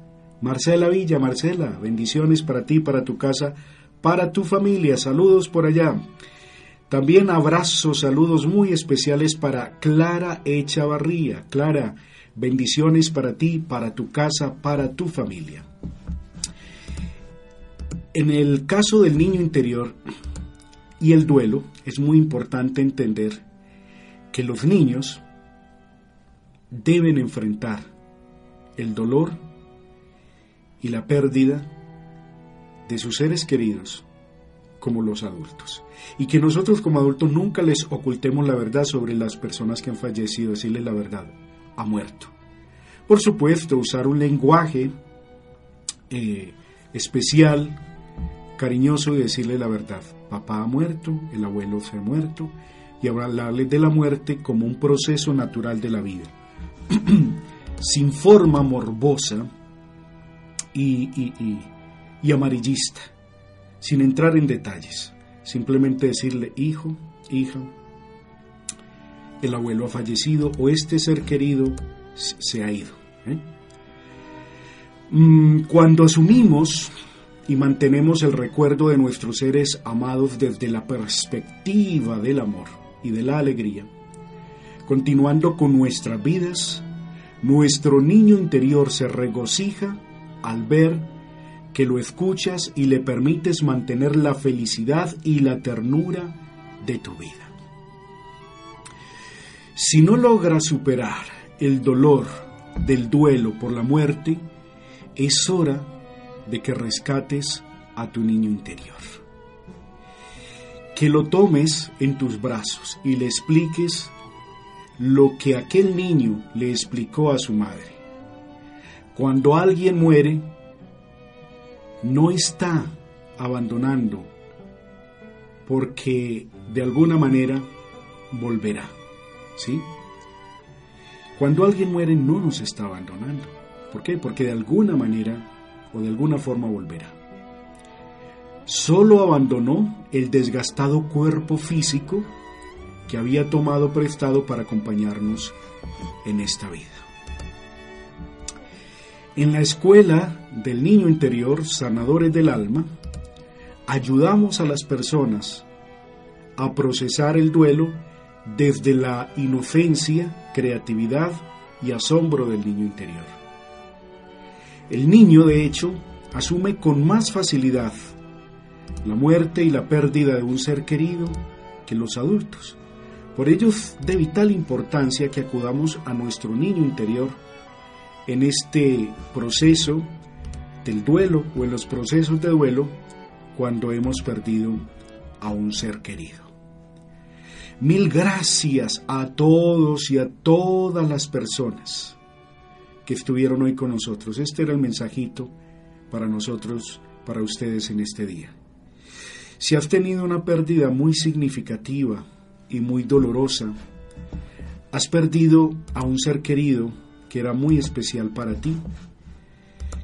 Marcela 0.41 0.87
Villa. 0.87 1.19
Marcela, 1.19 1.77
bendiciones 1.81 2.41
para 2.41 2.65
ti, 2.65 2.79
para 2.79 3.03
tu 3.03 3.17
casa, 3.17 3.53
para 4.01 4.31
tu 4.31 4.45
familia. 4.45 4.95
Saludos 4.95 5.49
por 5.49 5.65
allá. 5.65 5.99
También 6.87 7.29
abrazos, 7.29 7.99
saludos 7.99 8.47
muy 8.47 8.71
especiales 8.71 9.35
para 9.35 9.77
Clara 9.79 10.41
Echavarría. 10.45 11.43
Clara, 11.49 11.95
bendiciones 12.33 13.09
para 13.09 13.33
ti, 13.33 13.59
para 13.59 13.93
tu 13.93 14.09
casa, 14.09 14.53
para 14.61 14.93
tu 14.93 15.09
familia. 15.09 15.65
En 18.13 18.31
el 18.31 18.65
caso 18.65 19.01
del 19.01 19.17
niño 19.17 19.41
interior 19.41 19.93
y 21.01 21.11
el 21.11 21.27
duelo, 21.27 21.63
es 21.83 21.99
muy 21.99 22.17
importante 22.17 22.81
entender 22.81 23.43
que 24.31 24.43
los 24.43 24.63
niños 24.63 25.21
deben 26.69 27.17
enfrentar 27.17 27.79
el 28.77 28.93
dolor 28.93 29.31
y 30.81 30.89
la 30.89 31.07
pérdida 31.07 31.65
de 32.87 32.97
sus 32.97 33.17
seres 33.17 33.45
queridos 33.45 34.05
como 34.79 35.01
los 35.01 35.23
adultos. 35.23 35.83
Y 36.17 36.27
que 36.27 36.39
nosotros 36.39 36.81
como 36.81 36.99
adultos 36.99 37.31
nunca 37.31 37.61
les 37.61 37.85
ocultemos 37.89 38.47
la 38.47 38.55
verdad 38.55 38.83
sobre 38.83 39.13
las 39.13 39.35
personas 39.35 39.81
que 39.81 39.89
han 39.89 39.95
fallecido, 39.95 40.51
decirles 40.51 40.83
la 40.83 40.93
verdad, 40.93 41.25
ha 41.75 41.85
muerto. 41.85 42.27
Por 43.07 43.19
supuesto, 43.19 43.77
usar 43.77 44.07
un 44.07 44.19
lenguaje 44.19 44.91
eh, 46.09 46.53
especial, 46.93 47.79
cariñoso 48.57 49.15
y 49.15 49.19
decirle 49.19 49.57
la 49.57 49.67
verdad. 49.67 50.01
Papá 50.29 50.61
ha 50.61 50.67
muerto, 50.67 51.19
el 51.33 51.43
abuelo 51.43 51.79
se 51.79 51.97
ha 51.97 52.01
muerto, 52.01 52.49
y 53.01 53.07
hablarles 53.07 53.69
de 53.69 53.79
la 53.79 53.89
muerte 53.89 54.37
como 54.37 54.65
un 54.65 54.79
proceso 54.79 55.33
natural 55.33 55.79
de 55.79 55.89
la 55.89 56.01
vida. 56.01 56.25
sin 57.79 58.11
forma 58.11 58.61
morbosa 58.63 59.45
y, 60.73 62.31
amarillista, 62.31 63.01
sin 63.79 64.01
entrar 64.01 64.37
en 64.37 64.47
detalles, 64.47 65.13
simplemente 65.43 66.07
decirle, 66.07 66.53
hijo, 66.55 66.95
hija, 67.29 67.59
el 69.41 69.53
abuelo 69.53 69.85
ha 69.85 69.89
fallecido 69.89 70.51
o 70.57 70.69
este 70.69 70.99
ser 70.99 71.21
querido 71.21 71.73
se 72.15 72.63
ha 72.63 72.71
ido. 72.71 72.91
¿eh? 73.25 73.37
Mm, 75.11 75.63
cuando 75.63 76.03
asumimos 76.03 76.91
y 77.47 77.55
mantenemos 77.55 78.23
el 78.23 78.33
recuerdo 78.33 78.89
de 78.89 78.97
nuestros 78.97 79.37
seres 79.37 79.79
amados 79.85 80.37
desde 80.37 80.67
la 80.67 80.85
perspectiva 80.85 82.19
del 82.19 82.39
amor 82.39 82.67
y 83.03 83.11
de 83.11 83.21
la 83.21 83.39
alegría, 83.39 83.85
Continuando 84.87 85.57
con 85.57 85.77
nuestras 85.77 86.23
vidas, 86.23 86.81
nuestro 87.41 87.99
niño 87.99 88.37
interior 88.37 88.89
se 88.89 89.09
regocija 89.09 89.99
al 90.41 90.63
ver 90.63 90.97
que 91.73 91.85
lo 91.85 91.99
escuchas 91.99 92.71
y 92.73 92.85
le 92.85 93.01
permites 93.01 93.63
mantener 93.63 94.15
la 94.15 94.33
felicidad 94.33 95.13
y 95.25 95.41
la 95.41 95.59
ternura 95.59 96.33
de 96.85 96.99
tu 96.99 97.15
vida. 97.15 97.51
Si 99.75 100.01
no 100.01 100.15
logras 100.15 100.63
superar 100.63 101.25
el 101.59 101.81
dolor 101.81 102.25
del 102.85 103.09
duelo 103.09 103.59
por 103.59 103.73
la 103.73 103.83
muerte, 103.83 104.39
es 105.17 105.49
hora 105.49 105.81
de 106.49 106.61
que 106.61 106.73
rescates 106.73 107.61
a 107.97 108.09
tu 108.09 108.21
niño 108.21 108.49
interior. 108.49 108.95
Que 110.95 111.09
lo 111.09 111.25
tomes 111.25 111.91
en 111.99 112.17
tus 112.17 112.41
brazos 112.41 112.97
y 113.03 113.17
le 113.17 113.25
expliques 113.25 114.09
lo 114.99 115.37
que 115.37 115.55
aquel 115.55 115.95
niño 115.95 116.43
le 116.55 116.71
explicó 116.71 117.31
a 117.31 117.37
su 117.37 117.53
madre. 117.53 117.95
Cuando 119.15 119.55
alguien 119.55 119.99
muere, 119.99 120.39
no 122.03 122.31
está 122.31 122.85
abandonando 123.37 124.23
porque 125.67 126.47
de 126.73 126.81
alguna 126.81 127.17
manera 127.17 127.61
volverá. 128.31 128.87
¿Sí? 129.57 129.81
Cuando 131.39 131.65
alguien 131.65 131.91
muere 131.91 132.15
no 132.15 132.39
nos 132.39 132.61
está 132.61 132.85
abandonando. 132.85 133.43
¿Por 133.91 134.03
qué? 134.03 134.17
Porque 134.17 134.43
de 134.45 134.51
alguna 134.51 134.95
manera 134.95 135.89
o 135.93 135.99
de 135.99 136.07
alguna 136.07 136.37
forma 136.37 136.67
volverá. 136.67 137.13
Solo 138.65 139.21
abandonó 139.21 140.05
el 140.11 140.29
desgastado 140.29 141.07
cuerpo 141.07 141.57
físico 141.57 142.23
que 143.07 143.17
había 143.17 143.49
tomado 143.49 143.91
prestado 143.91 144.45
para 144.45 144.63
acompañarnos 144.63 145.53
en 146.25 146.39
esta 146.39 146.69
vida. 146.69 146.85
En 149.35 149.53
la 149.53 149.61
escuela 149.61 150.49
del 150.51 150.83
niño 150.83 151.07
interior, 151.09 151.65
Sanadores 151.65 152.33
del 152.33 152.49
Alma, 152.49 152.85
ayudamos 153.85 154.59
a 154.59 154.65
las 154.65 154.83
personas 154.83 155.63
a 156.57 156.73
procesar 156.73 157.37
el 157.37 157.51
duelo 157.51 157.93
desde 158.57 158.93
la 158.93 159.31
inocencia, 159.37 160.51
creatividad 160.53 161.31
y 161.81 161.91
asombro 161.91 162.45
del 162.45 162.65
niño 162.65 162.85
interior. 162.85 163.25
El 164.89 165.09
niño, 165.09 165.45
de 165.45 165.65
hecho, 165.65 165.93
asume 166.33 166.77
con 166.77 167.05
más 167.05 167.31
facilidad 167.31 167.93
la 169.05 169.15
muerte 169.15 169.63
y 169.63 169.69
la 169.69 169.87
pérdida 169.87 170.35
de 170.35 170.43
un 170.43 170.57
ser 170.59 170.85
querido 170.85 171.27
que 171.85 171.95
los 171.95 172.17
adultos. 172.17 172.76
Por 173.37 173.49
ello 173.49 173.69
es 173.69 173.95
de 174.03 174.15
vital 174.15 174.49
importancia 174.49 175.29
que 175.29 175.41
acudamos 175.41 175.99
a 176.05 176.13
nuestro 176.15 176.55
niño 176.55 176.83
interior 176.83 177.29
en 178.25 178.41
este 178.41 179.13
proceso 179.31 180.01
del 180.83 181.05
duelo 181.05 181.43
o 181.55 181.63
en 181.63 181.69
los 181.69 181.85
procesos 181.85 182.41
de 182.41 182.49
duelo 182.49 182.89
cuando 183.55 183.91
hemos 183.91 184.23
perdido 184.23 184.79
a 185.39 185.49
un 185.49 185.71
ser 185.71 186.01
querido. 186.01 186.47
Mil 187.79 188.09
gracias 188.09 189.03
a 189.07 189.27
todos 189.27 190.09
y 190.09 190.17
a 190.17 190.27
todas 190.27 191.07
las 191.07 191.27
personas 191.27 192.17
que 193.05 193.13
estuvieron 193.13 193.61
hoy 193.61 193.75
con 193.75 193.91
nosotros. 193.91 194.39
Este 194.39 194.63
era 194.63 194.73
el 194.73 194.79
mensajito 194.79 195.47
para 196.09 196.25
nosotros, 196.25 196.99
para 197.23 197.43
ustedes 197.43 197.91
en 197.91 197.99
este 197.99 198.25
día. 198.25 198.49
Si 199.59 199.75
has 199.75 199.87
tenido 199.87 200.23
una 200.23 200.43
pérdida 200.43 200.89
muy 200.89 201.13
significativa 201.13 202.25
y 202.69 202.79
muy 202.79 203.03
dolorosa, 203.03 203.73
has 204.91 205.07
perdido 205.07 205.71
a 205.93 206.03
un 206.03 206.17
ser 206.19 206.41
querido 206.41 206.91
que 207.29 207.39
era 207.39 207.53
muy 207.53 207.77
especial 207.77 208.29
para 208.29 208.55
ti, 208.55 208.77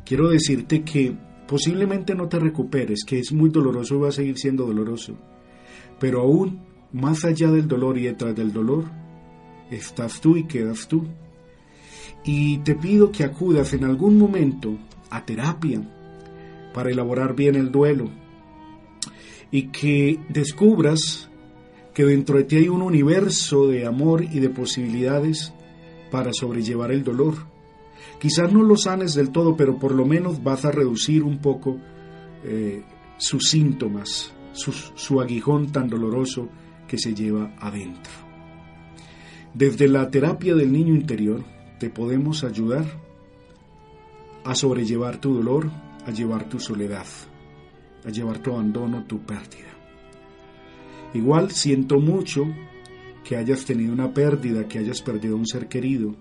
quiero 0.06 0.30
decirte 0.30 0.84
que 0.84 1.16
Posiblemente 1.48 2.16
no 2.16 2.30
te 2.30 2.40
recuperes, 2.40 3.04
que 3.06 3.20
es 3.20 3.32
muy 3.32 3.50
doloroso 3.50 3.96
y 3.96 4.00
va 4.00 4.10
a 4.10 4.14
seguir 4.14 4.38
siendo 4.38 4.66
doloroso. 4.66 5.16
Pero 6.00 6.22
aún 6.22 6.62
más 6.92 7.26
allá 7.26 7.52
del 7.52 7.68
dolor 7.68 7.98
y 7.98 8.04
detrás 8.04 8.36
del 8.36 8.54
dolor, 8.54 8.86
estás 9.70 10.22
tú 10.22 10.38
y 10.38 10.46
quedas 10.46 10.88
tú. 10.88 11.06
Y 12.24 12.60
te 12.60 12.76
pido 12.76 13.12
que 13.12 13.24
acudas 13.24 13.74
en 13.74 13.84
algún 13.84 14.18
momento 14.18 14.78
a 15.10 15.26
terapia 15.26 15.82
para 16.74 16.90
elaborar 16.90 17.36
bien 17.36 17.56
el 17.56 17.72
duelo 17.72 18.10
y 19.52 19.68
que 19.68 20.20
descubras 20.30 21.30
que 21.94 22.06
dentro 22.06 22.38
de 22.38 22.44
ti 22.44 22.58
hay 22.58 22.70
un 22.70 22.82
universo 22.82 23.68
de 23.68 23.86
amor 23.86 24.24
y 24.24 24.40
de 24.40 24.50
posibilidades 24.50 25.54
para 26.12 26.32
sobrellevar 26.34 26.92
el 26.92 27.04
dolor 27.04 27.54
Quizás 28.24 28.54
no 28.54 28.64
lo 28.64 28.78
sanes 28.78 29.16
del 29.16 29.32
todo, 29.32 29.58
pero 29.58 29.78
por 29.78 29.94
lo 29.94 30.06
menos 30.06 30.42
vas 30.42 30.64
a 30.64 30.72
reducir 30.72 31.24
un 31.24 31.40
poco 31.40 31.78
eh, 32.46 32.82
sus 33.18 33.50
síntomas, 33.50 34.34
su, 34.54 34.72
su 34.72 35.20
aguijón 35.20 35.74
tan 35.74 35.90
doloroso 35.90 36.48
que 36.88 36.98
se 36.98 37.14
lleva 37.14 37.54
adentro. 37.60 38.14
Desde 39.54 39.90
la 39.90 40.10
terapia 40.10 40.56
del 40.56 40.72
niño 40.72 40.96
interior 40.96 41.44
te 41.80 41.90
podemos 41.90 42.46
ayudar 42.46 42.86
a 44.46 44.56
sobrellevar 44.56 45.20
tu 45.20 45.34
dolor, 45.34 45.70
a 46.06 46.12
llevar 46.12 46.48
tu 46.48 46.60
soledad, 46.60 47.06
a 48.06 48.10
llevar 48.10 48.40
tu 48.40 48.54
abandono, 48.54 49.04
tu 49.06 49.20
pérdida. 49.20 49.73
Igual 51.14 51.52
siento 51.52 52.00
mucho 52.00 52.46
que 53.24 53.38
hayas 53.38 53.66
tenido 53.66 53.94
una 53.94 54.14
pérdida, 54.14 54.68
que 54.68 54.80
hayas 54.80 55.02
perdido 55.02 55.36
un 55.38 55.48
ser 55.48 55.68
querido, 55.68 56.16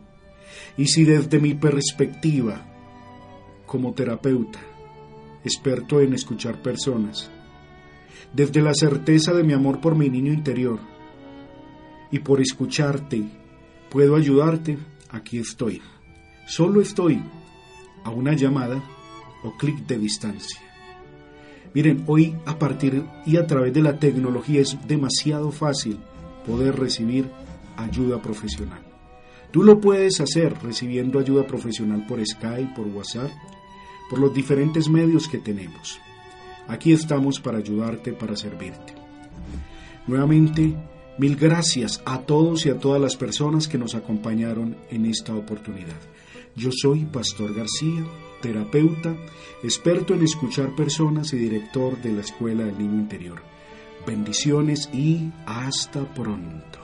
y 0.77 0.87
si 0.87 1.05
desde 1.05 1.41
mi 1.41 1.55
perspectiva, 1.55 2.67
como 3.67 3.95
terapeuta, 3.95 4.61
experto 5.45 6.01
en 6.01 6.13
escuchar 6.13 6.63
personas, 6.63 7.31
desde 8.33 8.61
la 8.61 8.75
certeza 8.75 9.33
de 9.33 9.43
mi 9.43 9.53
amor 9.53 9.81
por 9.81 9.97
mi 9.97 10.09
niño 10.09 10.33
interior, 10.33 10.79
y 12.11 12.19
por 12.19 12.41
escucharte, 12.41 13.25
puedo 13.91 14.15
ayudarte, 14.17 14.79
aquí 15.11 15.39
estoy. 15.39 15.81
Solo 16.47 16.83
estoy 16.83 17.23
a 18.05 18.11
una 18.11 18.35
llamada 18.35 18.83
o 19.43 19.57
clic 19.57 19.87
de 19.87 19.99
distancia. 19.99 20.72
Miren, 21.75 22.05
hoy 22.07 22.35
a 22.45 22.59
partir 22.59 23.03
y 23.25 23.37
a 23.37 23.47
través 23.47 23.73
de 23.73 23.83
la 23.83 23.99
tecnología 23.99 24.61
es 24.61 24.77
demasiado 24.87 25.51
fácil 25.51 25.99
poder 26.47 26.79
recibir 26.79 27.31
ayuda 27.77 28.21
profesional. 28.21 28.81
Tú 29.51 29.63
lo 29.63 29.81
puedes 29.81 30.21
hacer 30.21 30.55
recibiendo 30.63 31.19
ayuda 31.19 31.47
profesional 31.47 32.07
por 32.07 32.25
Skype, 32.25 32.75
por 32.75 32.87
WhatsApp, 32.89 33.31
por 34.11 34.19
los 34.19 34.35
diferentes 34.35 34.89
medios 34.89 35.29
que 35.29 35.39
tenemos. 35.39 35.99
Aquí 36.69 36.93
estamos 36.93 37.41
para 37.41 37.59
ayudarte, 37.59 38.13
para 38.13 38.37
servirte. 38.37 38.95
Nuevamente, 40.07 40.75
mil 41.19 41.37
gracias 41.37 42.03
a 42.05 42.21
todos 42.21 42.67
y 42.67 42.71
a 42.71 42.79
todas 42.79 43.01
las 43.01 43.17
personas 43.17 43.69
que 43.69 43.79
nos 43.79 43.95
acompañaron 43.95 44.77
en 44.91 45.07
esta 45.07 45.35
oportunidad. 45.35 46.01
Yo 46.55 46.71
soy 46.71 47.07
Pastor 47.07 47.55
García, 47.55 48.05
terapeuta, 48.43 49.17
experto 49.63 50.13
en 50.15 50.23
escuchar 50.23 50.75
personas 50.75 51.33
y 51.33 51.39
director 51.39 51.97
de 52.03 52.13
la 52.13 52.21
Escuela 52.21 52.65
del 52.65 52.79
Niño 52.79 52.95
Interior. 53.01 53.43
Bendiciones 54.07 54.91
y 54.93 55.31
hasta 55.47 56.05
pronto. 56.13 56.82